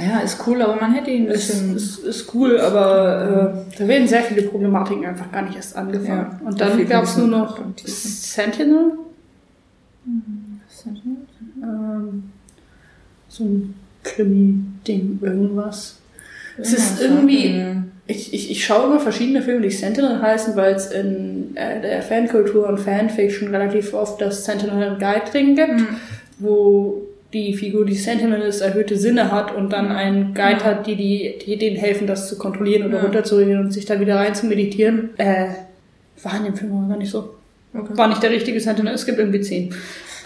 Ja, 0.00 0.20
ist 0.20 0.46
cool, 0.46 0.62
aber 0.62 0.76
man 0.76 0.94
hätte 0.94 1.10
ihn 1.10 1.26
ein 1.26 1.32
ist, 1.32 1.48
bisschen... 1.48 1.76
ist, 1.76 1.98
ist 1.98 2.34
cool, 2.34 2.58
aber 2.58 3.54
äh, 3.70 3.78
da 3.78 3.88
werden 3.88 4.08
sehr 4.08 4.22
viele 4.22 4.42
Problematiken 4.42 5.04
einfach 5.04 5.30
gar 5.30 5.42
nicht 5.42 5.56
erst 5.56 5.76
angefangen. 5.76 6.38
Ja, 6.40 6.46
Und 6.46 6.60
da 6.60 6.68
dann 6.68 6.88
gab 6.88 7.04
es 7.04 7.16
nur 7.16 7.26
noch 7.26 7.58
Tiefe. 7.76 7.90
Sentinel. 7.90 8.92
Ähm, 11.62 12.30
so 13.28 13.44
ein 13.44 13.74
Krimi-Ding, 14.02 15.18
irgendwas. 15.20 15.98
Es 16.58 16.72
ist 16.72 17.00
irgendwie, 17.00 17.62
ich, 18.06 18.34
ich, 18.34 18.50
ich 18.50 18.64
schaue 18.64 18.86
immer 18.86 19.00
verschiedene 19.00 19.42
Filme, 19.42 19.62
die 19.62 19.70
Sentinel 19.70 20.20
heißen, 20.20 20.56
weil 20.56 20.74
es 20.74 20.90
in 20.90 21.56
äh, 21.56 21.80
der 21.80 22.02
Fankultur 22.02 22.68
und 22.68 22.78
Fanfiction 22.78 23.54
relativ 23.54 23.94
oft 23.94 24.20
das 24.20 24.44
Sentinel 24.44 24.98
Guide 24.98 25.30
Ding 25.32 25.54
gibt, 25.54 25.82
wo 26.38 27.02
die 27.32 27.54
Figur, 27.54 27.84
die 27.86 27.94
Sentinel 27.94 28.40
ist, 28.42 28.60
erhöhte 28.60 28.96
Sinne 28.96 29.30
hat 29.30 29.54
und 29.54 29.72
dann 29.72 29.92
einen 29.92 30.34
Guide 30.34 30.64
hat, 30.64 30.86
die, 30.86 30.96
die, 30.96 31.38
die 31.44 31.56
denen 31.58 31.76
helfen, 31.76 32.06
das 32.06 32.28
zu 32.28 32.36
kontrollieren 32.38 32.86
oder 32.88 32.98
Ja. 32.98 33.02
runterzureden 33.04 33.60
und 33.60 33.70
sich 33.72 33.84
da 33.86 34.00
wieder 34.00 34.16
rein 34.16 34.34
zu 34.34 34.46
meditieren. 34.46 35.10
Äh, 35.16 35.46
war 36.22 36.36
in 36.36 36.44
dem 36.44 36.56
Film 36.56 36.72
aber 36.76 36.88
gar 36.88 36.96
nicht 36.98 37.10
so. 37.10 37.34
Okay. 37.72 37.96
War 37.96 38.08
nicht 38.08 38.22
der 38.22 38.30
richtige 38.30 38.58
Sentinel, 38.60 38.94
es 38.94 39.06
gibt 39.06 39.18
irgendwie 39.18 39.40
zehn. 39.40 39.72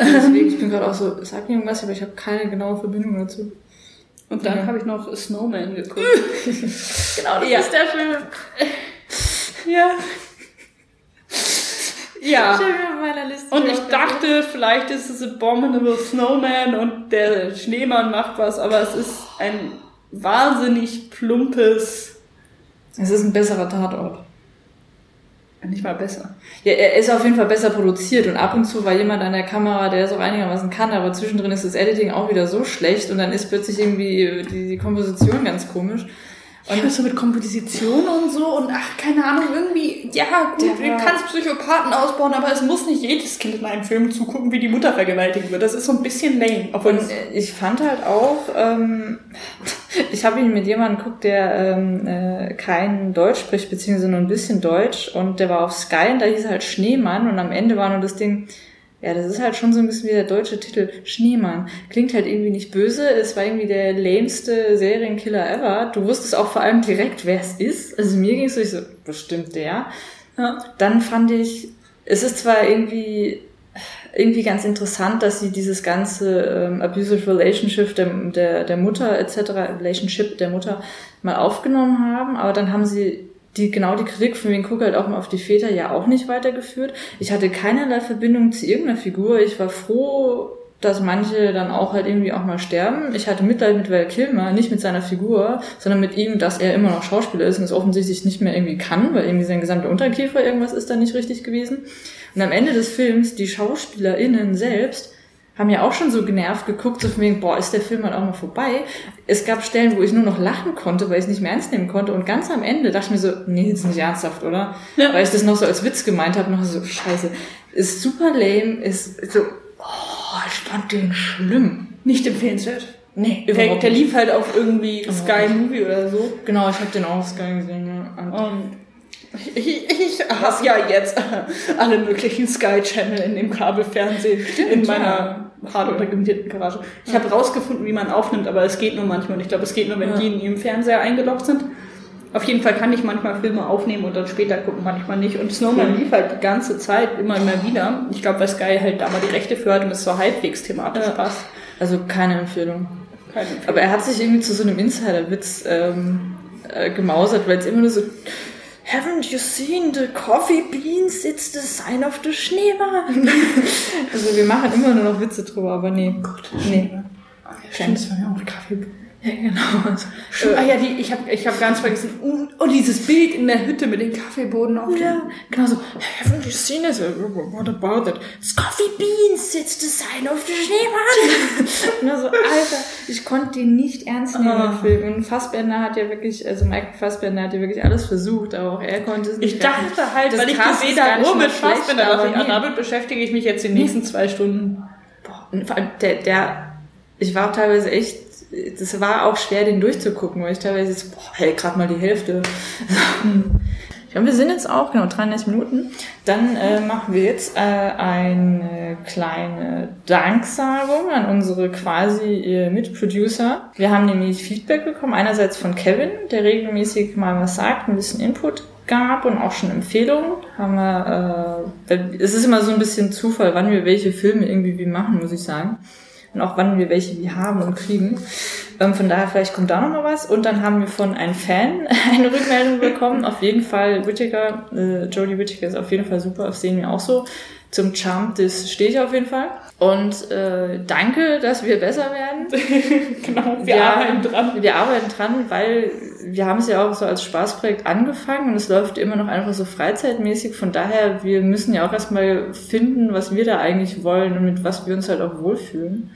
Deswegen, 0.01 0.49
ich 0.49 0.59
bin 0.59 0.71
gerade 0.71 0.87
auch 0.89 0.95
so, 0.95 1.23
sag 1.23 1.47
mir 1.49 1.57
irgendwas, 1.57 1.83
aber 1.83 1.93
ich 1.93 2.01
habe 2.01 2.13
keine 2.17 2.49
genaue 2.51 2.79
Verbindung 2.81 3.19
dazu. 3.19 3.53
Und 4.31 4.45
dann 4.47 4.57
Ja. 4.59 4.67
habe 4.67 4.79
ich 4.79 4.85
noch 4.85 5.15
Snowman 5.15 5.75
geguckt. 5.75 6.01
Genau, 6.47 7.41
das 7.41 7.49
Ja. 7.51 7.59
ist 7.61 7.71
der 7.73 7.87
Film. 7.87 8.17
ja. 9.69 9.91
Ja. 12.25 12.59
Und 13.51 13.67
ich 13.67 13.79
dachte, 13.91 14.43
vielleicht 14.43 14.91
ist 14.91 15.11
es 15.11 15.23
Abominable 15.23 15.97
Snowman 15.97 16.75
und 16.75 17.11
der 17.11 17.55
Schneemann 17.55 18.11
macht 18.11 18.39
was, 18.39 18.59
aber 18.59 18.81
es 18.81 18.95
ist 18.95 19.15
ein 19.39 19.73
wahnsinnig 20.11 21.11
plumpes, 21.11 22.17
Es 22.97 23.11
ist 23.11 23.25
ein 23.25 23.33
besserer 23.33 23.69
Tatort. 23.69 24.25
nicht 25.65 25.83
mal 25.83 25.95
besser. 25.95 26.35
Ja, 26.63 26.73
er 26.73 26.97
ist 26.97 27.11
auf 27.11 27.25
jeden 27.25 27.37
Fall 27.37 27.47
besser 27.47 27.71
produziert 27.71 28.27
und 28.27 28.37
ab 28.37 28.55
und 28.55 28.65
zu 28.65 28.85
war 28.85 28.93
jemand 28.93 29.23
an 29.23 29.33
der 29.33 29.45
Kamera, 29.45 29.89
der 29.89 30.05
es 30.05 30.13
auch 30.13 30.21
einigermaßen 30.21 30.71
kann, 30.71 30.93
aber 30.93 31.13
zwischendrin 31.13 31.51
ist 31.53 31.65
das 31.65 31.75
Editing 31.75 32.11
auch 32.11 32.31
wieder 32.31 32.47
so 32.47 32.65
schlecht 32.65 33.11
und 33.11 33.19
dann 33.19 33.33
ist 33.33 33.49
plötzlich 33.49 33.79
irgendwie 33.79 34.45
die, 34.49 34.69
die 34.69 34.79
Komposition 34.79 35.45
ganz 35.45 35.71
komisch. 35.73 36.07
Und 36.67 36.91
so 36.91 37.03
mit 37.03 37.15
Komposition 37.15 38.09
und 38.09 38.33
so 38.33 38.57
und 38.57 38.71
ach, 38.73 38.97
keine 38.97 39.23
Ahnung, 39.23 39.45
irgendwie, 39.55 40.09
ja, 40.15 40.25
gut, 40.57 40.67
du 40.67 40.97
kannst 40.97 41.27
Psychopathen 41.27 41.93
ausbauen, 41.93 42.33
aber 42.33 42.51
es 42.51 42.63
muss 42.63 42.87
nicht 42.87 43.03
jedes 43.03 43.39
Kind 43.39 43.57
in 43.57 43.67
einem 43.67 43.85
Film 43.85 44.11
zugucken, 44.11 44.51
wie 44.51 44.61
die 44.61 44.69
Mutter 44.69 44.95
vergewaltigt 44.95 45.51
wird. 45.51 45.63
Das 45.63 45.75
ist 45.75 45.85
so 45.85 45.93
ein 45.93 46.03
bisschen 46.03 46.41
lame. 46.41 46.71
Obwohl 46.73 46.93
Und 46.93 47.11
äh, 47.11 47.33
ich 47.35 47.53
fand 47.53 47.83
halt 47.83 48.07
auch, 48.07 48.49
ähm, 48.57 49.19
ich 50.13 50.25
habe 50.25 50.41
ihn 50.41 50.55
mit 50.55 50.67
jemandem 50.67 51.05
geguckt, 51.05 51.25
der 51.25 51.55
ähm, 51.55 52.07
äh, 52.07 52.55
kein 52.55 53.13
Deutsch 53.13 53.41
spricht, 53.41 53.69
beziehungsweise 53.69 54.09
nur 54.09 54.21
ein 54.21 54.29
bisschen 54.29 54.63
Deutsch. 54.63 55.09
Und 55.09 55.41
der 55.41 55.51
war 55.51 55.67
auf 55.67 55.73
Sky 55.73 56.13
und 56.13 56.23
da 56.23 56.25
hieß 56.25 56.47
er 56.47 56.53
halt 56.53 56.65
Schneemann. 56.65 57.29
Und 57.29 57.39
am 57.39 57.53
Ende 57.53 57.77
war 57.77 57.91
nur 57.91 58.01
das 58.01 58.17
Ding, 58.17 58.49
ja, 59.05 59.13
das 59.13 59.27
ist 59.27 59.41
halt 59.41 59.55
schon 59.55 59.75
so 59.75 59.81
ein 59.81 59.87
bisschen 59.87 60.09
wie 60.09 60.15
der 60.15 60.25
deutsche 60.25 60.59
Titel 60.59 60.89
Schneemann. 61.05 61.69
Klingt 61.91 62.15
halt 62.15 62.27
irgendwie 62.27 62.49
nicht 62.49 62.71
böse. 62.71 63.07
Es 63.07 63.37
war 63.37 63.45
irgendwie 63.45 63.67
der 63.67 63.93
lämste 63.93 64.79
Serienkiller 64.79 65.51
ever. 65.51 65.91
Du 65.93 66.07
wusstest 66.07 66.35
auch 66.35 66.51
vor 66.51 66.63
allem 66.63 66.81
direkt, 66.81 67.27
wer 67.27 67.39
es 67.39 67.61
ist. 67.61 67.99
Also 67.99 68.17
mir 68.17 68.35
ging 68.35 68.47
es 68.47 68.55
so, 68.55 68.63
ich 68.63 68.71
so, 68.71 68.81
bestimmt 69.05 69.55
der. 69.55 69.87
ja. 70.39 70.65
Dann 70.79 71.03
fand 71.03 71.31
ich, 71.33 71.69
es 72.07 72.23
ist 72.23 72.39
zwar 72.39 72.67
irgendwie 72.67 73.41
irgendwie 74.17 74.43
ganz 74.43 74.65
interessant, 74.65 75.23
dass 75.23 75.41
sie 75.41 75.51
dieses 75.51 75.83
ganze 75.83 76.41
ähm, 76.43 76.81
abusive 76.81 77.27
relationship 77.27 77.95
der, 77.97 78.07
der, 78.07 78.65
der 78.65 78.77
Mutter 78.77 79.19
etc., 79.19 79.51
Relationship 79.81 80.39
der 80.39 80.51
Mutter 80.51 80.83
mal 81.23 81.37
aufgenommen 81.37 81.99
haben, 81.99 82.37
aber 82.37 82.53
dann 82.53 82.73
haben 82.73 82.87
sie 82.87 83.29
die 83.57 83.71
genau 83.71 83.97
die 83.97 84.05
Kritik 84.05 84.37
von 84.37 84.51
wegen 84.51 84.65
guck 84.65 84.83
halt 84.83 84.95
auch 84.95 85.09
mal 85.09 85.19
auf 85.19 85.29
die 85.29 85.39
Väter 85.39 85.73
ja 85.73 85.93
auch 85.93 86.07
nicht 86.07 86.29
weitergeführt. 86.29 86.93
Ich 87.21 87.33
hatte 87.33 87.51
keinerlei 87.51 88.01
Verbindung 88.01 88.53
zu 88.53 88.67
irgendeiner 88.67 88.99
Figur. 88.99 89.41
Ich 89.41 89.61
war 89.61 89.69
froh, 89.69 90.51
dass 90.81 91.01
manche 91.01 91.53
dann 91.53 91.71
auch 91.71 91.93
halt 91.93 92.07
irgendwie 92.07 92.33
auch 92.33 92.45
mal 92.45 92.59
sterben. 92.59 93.15
Ich 93.15 93.29
hatte 93.29 93.43
Mitleid 93.43 93.77
mit 93.77 93.91
Val 93.91 94.07
Kilmer, 94.07 94.53
nicht 94.53 94.71
mit 94.71 94.81
seiner 94.81 95.03
Figur, 95.03 95.63
sondern 95.79 96.01
mit 96.01 96.17
ihm, 96.17 96.39
dass 96.39 96.59
er 96.59 96.75
immer 96.75 96.91
noch 96.91 97.03
Schauspieler 97.03 97.47
ist 97.47 97.59
und 97.59 97.65
es 97.65 97.73
offensichtlich 97.73 98.25
nicht 98.25 98.41
mehr 98.41 98.55
irgendwie 98.55 98.77
kann, 98.77 99.15
weil 99.15 99.25
irgendwie 99.25 99.47
sein 99.47 99.61
gesamter 99.61 99.89
Unterkiefer 99.89 100.45
irgendwas 100.45 100.73
ist 100.73 100.91
da 100.91 100.97
nicht 100.97 101.15
richtig 101.15 101.45
gewesen. 101.45 101.87
Und 102.35 102.43
am 102.43 102.53
Ende 102.53 102.73
des 102.73 102.89
Films, 102.89 103.35
die 103.35 103.47
SchauspielerInnen 103.47 104.55
selbst 104.55 105.14
haben 105.57 105.71
ja 105.71 105.83
auch 105.83 105.93
schon 105.93 106.11
so 106.11 106.25
genervt 106.25 106.67
geguckt, 106.67 107.01
so 107.01 107.09
von 107.09 107.23
wegen, 107.23 107.41
boah, 107.41 107.57
ist 107.57 107.73
der 107.73 107.81
Film 107.81 108.03
halt 108.03 108.15
auch 108.15 108.21
mal 108.21 108.33
vorbei. 108.33 108.83
Es 109.27 109.45
gab 109.45 109.65
Stellen, 109.65 109.97
wo 109.97 110.03
ich 110.03 110.13
nur 110.13 110.25
noch 110.25 110.39
lachen 110.39 110.75
konnte, 110.75 111.09
weil 111.09 111.19
ich 111.19 111.25
es 111.25 111.29
nicht 111.29 111.41
mehr 111.41 111.53
ernst 111.53 111.71
nehmen 111.71 111.87
konnte. 111.87 112.13
Und 112.13 112.27
ganz 112.27 112.51
am 112.51 112.63
Ende 112.63 112.91
dachte 112.91 113.07
ich 113.07 113.11
mir 113.13 113.19
so, 113.19 113.33
nee, 113.47 113.71
ist 113.71 113.85
nicht 113.85 113.99
ernsthaft, 113.99 114.43
oder? 114.43 114.75
Ja. 114.97 115.13
Weil 115.13 115.23
ich 115.23 115.31
das 115.31 115.45
noch 115.45 115.57
so 115.57 115.65
als 115.65 115.85
Witz 115.85 116.05
gemeint 116.05 116.37
habe, 116.37 116.51
noch 116.51 116.65
so, 116.65 116.85
scheiße. 116.85 117.31
Ist 117.73 118.03
super 118.03 118.31
lame, 118.33 118.83
ist 118.83 119.33
so, 119.33 119.41
oh, 119.79 120.43
ich 120.47 120.55
fand 120.55 120.91
den 120.91 121.13
schlimm. 121.13 121.89
Nicht 122.03 122.27
empfehlenswert. 122.27 122.87
Nee, 123.17 123.45
der, 123.47 123.77
der 123.77 123.91
lief 123.91 124.13
halt 124.13 124.33
auf 124.33 124.57
irgendwie 124.57 125.05
Sky 125.05 125.49
Movie 125.49 125.85
oder 125.85 126.11
so. 126.11 126.33
Genau, 126.45 126.69
ich 126.69 126.81
habe 126.81 126.91
den 126.93 127.05
auch 127.05 127.19
auf 127.19 127.29
Sky 127.29 127.55
gesehen, 127.61 127.87
ja. 127.87 128.23
Und, 128.23 128.33
Und 128.33 128.77
ich, 129.55 129.91
ich 129.91 130.21
habe 130.29 130.65
ja 130.65 130.75
jetzt 130.89 131.21
alle 131.79 131.99
möglichen 131.99 132.47
Sky-Channel 132.47 133.21
in 133.21 133.37
dem 133.37 133.51
Kabelfernsehen 133.51 134.47
Stimmt, 134.47 134.73
in 134.73 134.87
meiner 134.87 135.51
ja. 135.63 135.73
hart 135.73 135.93
untergemieteten 135.93 136.49
Garage. 136.49 136.81
Ich 137.05 137.13
ja. 137.13 137.19
habe 137.19 137.31
rausgefunden, 137.31 137.85
wie 137.87 137.93
man 137.93 138.11
aufnimmt, 138.11 138.47
aber 138.49 138.65
es 138.65 138.79
geht 138.79 138.97
nur 138.97 139.05
manchmal. 139.05 139.41
Ich 139.41 139.49
glaube, 139.49 139.65
es 139.65 139.75
geht 139.75 139.89
nur, 139.89 139.99
wenn 139.99 140.11
ja. 140.11 140.17
die 140.17 140.27
in 140.27 140.41
ihrem 140.41 140.57
Fernseher 140.57 141.01
eingeloggt 141.01 141.47
sind. 141.47 141.65
Auf 142.33 142.43
jeden 142.45 142.63
Fall 142.63 142.75
kann 142.75 142.93
ich 142.93 143.05
manchmal 143.05 143.41
Filme 143.41 143.65
aufnehmen 143.65 144.05
und 144.05 144.17
dann 144.17 144.27
später 144.27 144.57
gucken, 144.57 144.83
manchmal 144.83 145.17
nicht. 145.19 145.39
Und 145.39 145.53
Snowman 145.53 145.97
lief 145.97 146.11
halt 146.11 146.33
die 146.33 146.41
ganze 146.41 146.79
Zeit 146.79 147.21
immer 147.21 147.37
immer 147.37 147.63
wieder. 147.63 148.07
Ich 148.11 148.23
glaube, 148.23 148.41
weil 148.41 148.49
Sky 148.49 148.77
halt 148.81 149.01
da 149.01 149.09
mal 149.09 149.21
die 149.25 149.33
Rechte 149.33 149.57
für 149.57 149.73
hat 149.73 149.85
und 149.85 149.93
es 149.93 150.03
so 150.03 150.19
halbwegs 150.19 150.65
thematisch 150.65 151.09
passt. 151.17 151.45
Also 151.79 152.01
keine 152.09 152.41
Empfehlung. 152.41 152.89
keine 153.33 153.47
Empfehlung. 153.47 153.69
Aber 153.69 153.81
er 153.81 153.91
hat 153.93 154.05
sich 154.05 154.21
irgendwie 154.21 154.41
zu 154.41 154.53
so 154.53 154.65
einem 154.65 154.81
Insider-Witz 154.81 155.65
ähm, 155.69 156.35
äh, 156.69 156.91
gemausert, 156.91 157.47
weil 157.47 157.59
es 157.59 157.67
immer 157.67 157.83
nur 157.83 157.91
so 157.91 158.03
Haven't 158.85 159.31
you 159.33 159.39
seen 159.39 159.93
the 159.93 160.09
coffee 160.09 160.63
beans? 160.63 161.25
It's 161.25 161.53
the 161.53 161.61
sign 161.61 162.05
of 162.05 162.21
the 162.23 162.33
Schneemann. 162.33 163.29
also 164.13 164.37
wir 164.37 164.45
machen 164.45 164.73
immer 164.75 164.95
nur 164.95 165.13
noch 165.13 165.21
Witze 165.21 165.43
drüber, 165.43 165.73
aber 165.73 165.91
nee. 165.91 166.15
Gott, 166.23 166.51
nee. 166.69 166.91
Stimmt, 167.71 167.97
das 167.97 168.11
war 168.11 168.19
ja 168.19 168.35
auch 168.37 168.45
Kaffee. 168.45 168.87
Ja, 169.25 169.31
genau. 169.37 169.89
Also, 169.91 170.51
äh, 170.51 170.55
ah 170.55 170.63
ja, 170.63 170.77
die, 170.77 171.01
ich 171.01 171.11
habe 171.11 171.31
ich 171.31 171.47
hab 171.47 171.59
ganz 171.59 171.81
vergessen. 171.81 172.21
Und, 172.21 172.51
oh, 172.59 172.67
dieses 172.67 173.07
Bild 173.07 173.35
in 173.35 173.47
der 173.47 173.67
Hütte 173.67 173.87
mit 173.87 174.03
dem 174.03 174.13
Kaffeeboden 174.13 174.77
auf 174.77 174.95
Ja, 174.99 175.23
genau 175.51 175.67
so. 175.67 175.77
Haven't 175.77 176.45
you 176.45 176.51
seen 176.51 176.83
this? 176.83 177.01
What 177.01 177.67
about 177.67 178.05
that? 178.05 178.21
It's 178.39 178.55
coffee 178.55 178.91
beans. 178.99 179.55
It's 179.55 179.81
the 179.81 179.87
sign 179.87 180.29
of 180.29 180.45
the 180.47 180.53
Schneemann. 180.53 182.03
und 182.03 182.21
so, 182.21 182.27
Alter, 182.27 182.85
ich 183.09 183.25
konnte 183.25 183.61
den 183.61 183.77
nicht 183.77 184.07
ernst 184.07 184.39
nehmen 184.39 184.75
oh. 184.75 184.83
Film. 184.83 185.15
Und 185.15 185.25
Fassbender 185.25 185.81
hat 185.81 185.97
ja 185.97 186.11
wirklich, 186.11 186.47
also 186.47 186.67
Michael 186.67 186.93
Fassbender 186.93 187.45
hat 187.45 187.55
ja 187.55 187.61
wirklich 187.61 187.83
alles 187.83 188.05
versucht, 188.05 188.55
aber 188.55 188.73
auch 188.73 188.83
er 188.83 189.01
konnte 189.01 189.31
es 189.31 189.39
nicht. 189.39 189.55
Ich 189.55 189.59
dachte 189.59 190.15
halt, 190.15 190.35
das 190.35 190.41
weil 190.41 190.51
ich 190.51 190.59
gesehen 190.59 191.01
habe, 191.03 191.23
nur 191.23 191.37
mit 191.37 191.51
Fassbender, 191.51 192.13
aber 192.13 192.29
nee. 192.29 192.45
damit 192.47 192.77
beschäftige 192.77 193.23
ich 193.23 193.33
mich 193.33 193.45
jetzt 193.45 193.65
die 193.65 193.71
nächsten 193.71 194.05
zwei 194.05 194.29
Stunden. 194.29 194.83
Boah, 195.23 195.49
und 195.51 195.67
vor 195.67 195.77
allem 195.79 195.89
der, 196.03 196.17
der, 196.17 196.77
ich 197.19 197.35
war 197.35 197.51
teilweise 197.55 197.91
echt 197.91 198.34
das 198.79 199.01
war 199.01 199.27
auch 199.27 199.37
schwer, 199.37 199.65
den 199.65 199.81
durchzugucken, 199.81 200.43
weil 200.43 200.53
ich 200.53 200.59
teilweise 200.59 200.91
jetzt, 200.91 201.15
boah, 201.15 201.33
hey, 201.35 201.55
gerade 201.55 201.79
mal 201.79 201.89
die 201.89 202.01
Hälfte. 202.01 202.43
Ja, 204.15 204.25
wir 204.25 204.33
sind 204.33 204.49
jetzt 204.49 204.71
auch, 204.71 204.93
genau, 204.93 205.07
33 205.07 205.49
Minuten. 205.49 205.91
Dann 206.25 206.55
äh, 206.55 206.79
machen 206.79 207.13
wir 207.13 207.25
jetzt 207.25 207.57
äh, 207.57 207.61
eine 207.61 208.97
kleine 209.05 209.89
Danksagung 210.07 211.11
an 211.13 211.27
unsere 211.27 211.69
quasi 211.73 212.45
äh, 212.45 212.71
Mitproducer. 212.71 213.73
Wir 213.75 213.91
haben 213.91 214.07
nämlich 214.07 214.45
Feedback 214.45 214.85
bekommen, 214.85 215.15
einerseits 215.15 215.57
von 215.57 215.75
Kevin, 215.75 216.11
der 216.31 216.45
regelmäßig 216.45 217.17
mal 217.17 217.41
was 217.41 217.57
sagt, 217.57 217.89
ein 217.89 217.97
bisschen 217.97 218.21
Input 218.21 218.63
gab 218.87 219.25
und 219.25 219.37
auch 219.37 219.51
schon 219.51 219.73
Empfehlungen. 219.73 220.35
Haben 220.57 220.77
wir, 220.77 221.73
äh, 221.89 221.97
es 222.21 222.35
ist 222.35 222.45
immer 222.45 222.61
so 222.61 222.71
ein 222.71 222.79
bisschen 222.79 223.11
Zufall, 223.11 223.53
wann 223.55 223.73
wir 223.73 223.85
welche 223.85 224.13
Filme 224.13 224.47
irgendwie 224.47 224.79
wie 224.79 224.87
machen, 224.87 225.19
muss 225.21 225.33
ich 225.33 225.43
sagen 225.43 225.79
und 226.35 226.41
auch 226.41 226.57
wann 226.57 226.79
wir 226.79 226.89
welche 226.89 227.19
wie 227.19 227.31
haben 227.31 227.63
und 227.63 227.77
kriegen. 227.77 228.19
Ähm, 228.81 228.95
von 228.95 229.09
daher 229.09 229.29
vielleicht 229.29 229.55
kommt 229.55 229.71
da 229.71 229.81
noch 229.81 229.91
mal 229.91 230.05
was. 230.05 230.27
Und 230.27 230.45
dann 230.45 230.63
haben 230.63 230.81
wir 230.81 230.89
von 230.89 231.15
einem 231.15 231.35
Fan 231.35 231.87
eine 232.13 232.33
Rückmeldung 232.33 232.81
bekommen. 232.81 233.25
Auf 233.25 233.43
jeden 233.43 233.63
Fall 233.63 234.07
Whittaker, 234.07 234.67
äh, 234.75 235.05
Jodie 235.05 235.39
Whittaker 235.39 235.67
ist 235.67 235.77
auf 235.77 235.91
jeden 235.91 236.05
Fall 236.05 236.21
super, 236.21 236.47
das 236.47 236.61
sehen 236.61 236.79
wir 236.79 236.91
auch 236.91 237.01
so. 237.01 237.25
Zum 237.71 237.95
Charm, 237.95 238.35
das 238.37 238.71
stehe 238.71 238.91
ich 238.91 239.01
auf 239.01 239.13
jeden 239.13 239.27
Fall. 239.27 239.49
Und 239.81 240.31
äh, 240.31 240.79
danke, 240.87 241.41
dass 241.41 241.65
wir 241.65 241.81
besser 241.81 242.07
werden. 242.13 242.47
genau, 243.25 243.57
wir, 243.59 243.67
wir 243.67 243.85
arbeiten 243.85 244.23
dran. 244.23 244.63
Wir 244.63 244.77
arbeiten 244.77 245.09
dran, 245.09 245.45
weil 245.49 245.91
wir 246.27 246.47
haben 246.47 246.59
es 246.59 246.69
ja 246.69 246.87
auch 246.87 246.95
so 246.95 247.05
als 247.05 247.23
Spaßprojekt 247.23 247.87
angefangen 247.87 248.51
und 248.51 248.57
es 248.57 248.69
läuft 248.69 248.99
immer 248.99 249.17
noch 249.17 249.29
einfach 249.29 249.55
so 249.55 249.65
freizeitmäßig. 249.65 250.57
Von 250.57 250.73
daher, 250.73 251.23
wir 251.23 251.43
müssen 251.43 251.75
ja 251.75 251.87
auch 251.87 251.93
erstmal 251.93 252.55
finden, 252.55 253.13
was 253.13 253.35
wir 253.35 253.45
da 253.45 253.59
eigentlich 253.59 254.03
wollen 254.05 254.37
und 254.37 254.45
mit 254.45 254.65
was 254.65 254.87
wir 254.87 254.95
uns 254.95 255.09
halt 255.09 255.21
auch 255.21 255.41
wohlfühlen. 255.41 256.11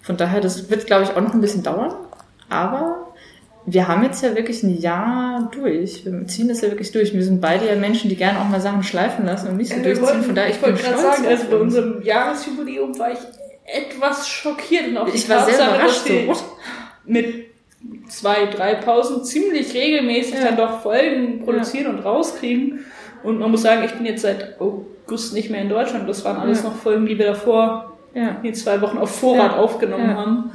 Von 0.00 0.16
daher, 0.16 0.40
das 0.40 0.70
wird, 0.70 0.86
glaube 0.86 1.04
ich, 1.04 1.10
auch 1.10 1.20
noch 1.20 1.34
ein 1.34 1.40
bisschen 1.40 1.62
dauern. 1.62 1.94
Aber 2.48 3.12
wir 3.64 3.86
haben 3.88 4.02
jetzt 4.02 4.22
ja 4.22 4.34
wirklich 4.34 4.62
ein 4.62 4.76
Jahr 4.76 5.50
durch. 5.52 6.04
Wir 6.04 6.26
ziehen 6.26 6.48
das 6.48 6.60
ja 6.60 6.68
wirklich 6.68 6.90
durch. 6.92 7.14
Wir 7.14 7.22
sind 7.22 7.40
beide 7.40 7.66
ja 7.66 7.76
Menschen, 7.76 8.10
die 8.10 8.16
gerne 8.16 8.40
auch 8.40 8.48
mal 8.48 8.60
Sachen 8.60 8.82
schleifen 8.82 9.24
lassen 9.24 9.48
und 9.48 9.56
nicht 9.56 9.70
so 9.70 9.76
ja, 9.76 9.82
durchziehen. 9.82 10.06
Wollten, 10.06 10.22
Von 10.24 10.34
daher, 10.34 10.50
ich, 10.50 10.56
ich 10.56 10.62
bin 10.62 10.76
stolz. 10.76 11.00
Sagen, 11.00 11.26
also 11.26 11.44
bei 11.48 11.56
unserem 11.56 12.02
Jahresjubiläum 12.02 12.98
war 12.98 13.12
ich 13.12 13.18
etwas 13.64 14.28
schockiert 14.28 14.88
und 14.88 14.96
auch 14.96 15.06
ich 15.06 15.28
war 15.28 15.46
sehr 15.46 15.54
überrascht. 15.54 16.06
So. 16.06 16.34
Mit 17.04 17.51
zwei, 18.08 18.46
drei 18.46 18.74
Pausen 18.74 19.24
ziemlich 19.24 19.74
regelmäßig 19.74 20.34
ja. 20.34 20.46
dann 20.46 20.56
doch 20.56 20.80
Folgen 20.80 21.44
produzieren 21.44 21.84
ja. 21.84 21.90
und 21.90 21.98
rauskriegen. 22.00 22.80
Und 23.22 23.38
man 23.38 23.50
muss 23.50 23.62
sagen, 23.62 23.82
ich 23.84 23.92
bin 23.92 24.04
jetzt 24.04 24.22
seit 24.22 24.60
August 24.60 25.32
nicht 25.32 25.50
mehr 25.50 25.62
in 25.62 25.68
Deutschland. 25.68 26.08
Das 26.08 26.24
waren 26.24 26.38
alles 26.38 26.64
noch 26.64 26.74
Folgen, 26.74 27.06
die 27.06 27.18
wir 27.18 27.26
davor 27.26 27.92
ja. 28.14 28.36
die 28.42 28.52
zwei 28.52 28.80
Wochen 28.80 28.98
auf 28.98 29.18
Vorrat 29.18 29.52
ja. 29.52 29.56
aufgenommen 29.58 30.10
ja. 30.10 30.16
haben. 30.16 30.50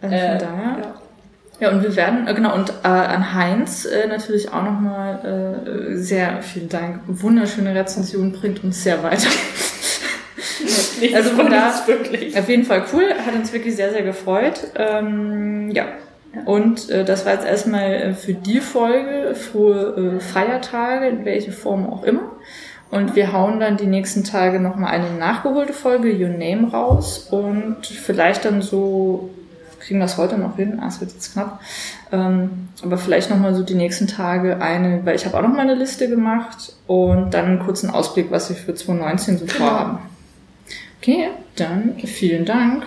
Also 0.00 0.16
von 0.16 0.24
äh, 0.24 0.38
daher. 0.38 0.78
Ja. 0.82 0.94
Ja, 1.58 1.70
und 1.70 1.82
wir 1.82 1.96
werden, 1.96 2.28
äh, 2.28 2.34
genau, 2.34 2.54
und 2.54 2.68
äh, 2.84 2.88
an 2.88 3.32
Heinz 3.32 3.86
äh, 3.86 4.06
natürlich 4.06 4.52
auch 4.52 4.62
nochmal 4.62 5.24
äh, 5.24 5.96
sehr 5.96 6.42
vielen 6.42 6.68
Dank. 6.68 7.00
Wunderschöne 7.06 7.74
Rezension 7.74 8.32
bringt 8.32 8.62
uns 8.62 8.82
sehr 8.82 9.02
weiter. 9.02 9.28
also 11.14 11.30
von 11.30 11.50
da, 11.50 11.72
wirklich. 11.86 12.38
auf 12.38 12.48
jeden 12.48 12.64
Fall 12.64 12.84
cool, 12.92 13.04
hat 13.24 13.34
uns 13.34 13.54
wirklich 13.54 13.74
sehr, 13.74 13.90
sehr 13.90 14.02
gefreut. 14.02 14.64
Ähm, 14.74 15.70
ja, 15.70 15.86
und 16.44 16.90
äh, 16.90 17.04
das 17.04 17.24
war 17.24 17.34
jetzt 17.34 17.46
erstmal 17.46 17.92
äh, 17.94 18.14
für 18.14 18.34
die 18.34 18.60
Folge, 18.60 19.34
frohe 19.34 20.16
äh, 20.16 20.20
Feiertage, 20.20 21.08
in 21.08 21.24
welche 21.24 21.52
Form 21.52 21.88
auch 21.88 22.02
immer. 22.02 22.32
Und 22.90 23.16
wir 23.16 23.32
hauen 23.32 23.58
dann 23.58 23.76
die 23.76 23.86
nächsten 23.86 24.22
Tage 24.22 24.60
nochmal 24.60 24.90
eine 24.90 25.10
nachgeholte 25.10 25.72
Folge, 25.72 26.12
Your 26.12 26.30
Name, 26.30 26.70
raus. 26.70 27.28
Und 27.30 27.84
vielleicht 27.86 28.44
dann 28.44 28.62
so, 28.62 29.30
kriegen 29.80 29.98
wir 29.98 30.06
es 30.06 30.16
heute 30.16 30.38
noch 30.38 30.56
hin, 30.56 30.78
ah, 30.80 30.86
es 30.88 31.00
wird 31.00 31.12
jetzt 31.12 31.32
knapp. 31.32 31.60
Ähm, 32.12 32.68
aber 32.82 32.96
vielleicht 32.96 33.30
nochmal 33.30 33.54
so 33.54 33.64
die 33.64 33.74
nächsten 33.74 34.06
Tage 34.06 34.60
eine, 34.60 35.04
weil 35.04 35.16
ich 35.16 35.26
habe 35.26 35.36
auch 35.36 35.42
noch 35.42 35.52
mal 35.52 35.60
eine 35.60 35.74
Liste 35.74 36.08
gemacht 36.08 36.74
und 36.86 37.34
dann 37.34 37.46
einen 37.46 37.58
kurzen 37.58 37.90
Ausblick, 37.90 38.30
was 38.30 38.48
wir 38.50 38.56
für 38.56 38.74
2019 38.74 39.38
so 39.38 39.46
genau. 39.46 39.58
vorhaben. 39.58 39.98
Okay, 41.00 41.28
dann 41.56 41.96
vielen 42.04 42.44
Dank. 42.44 42.84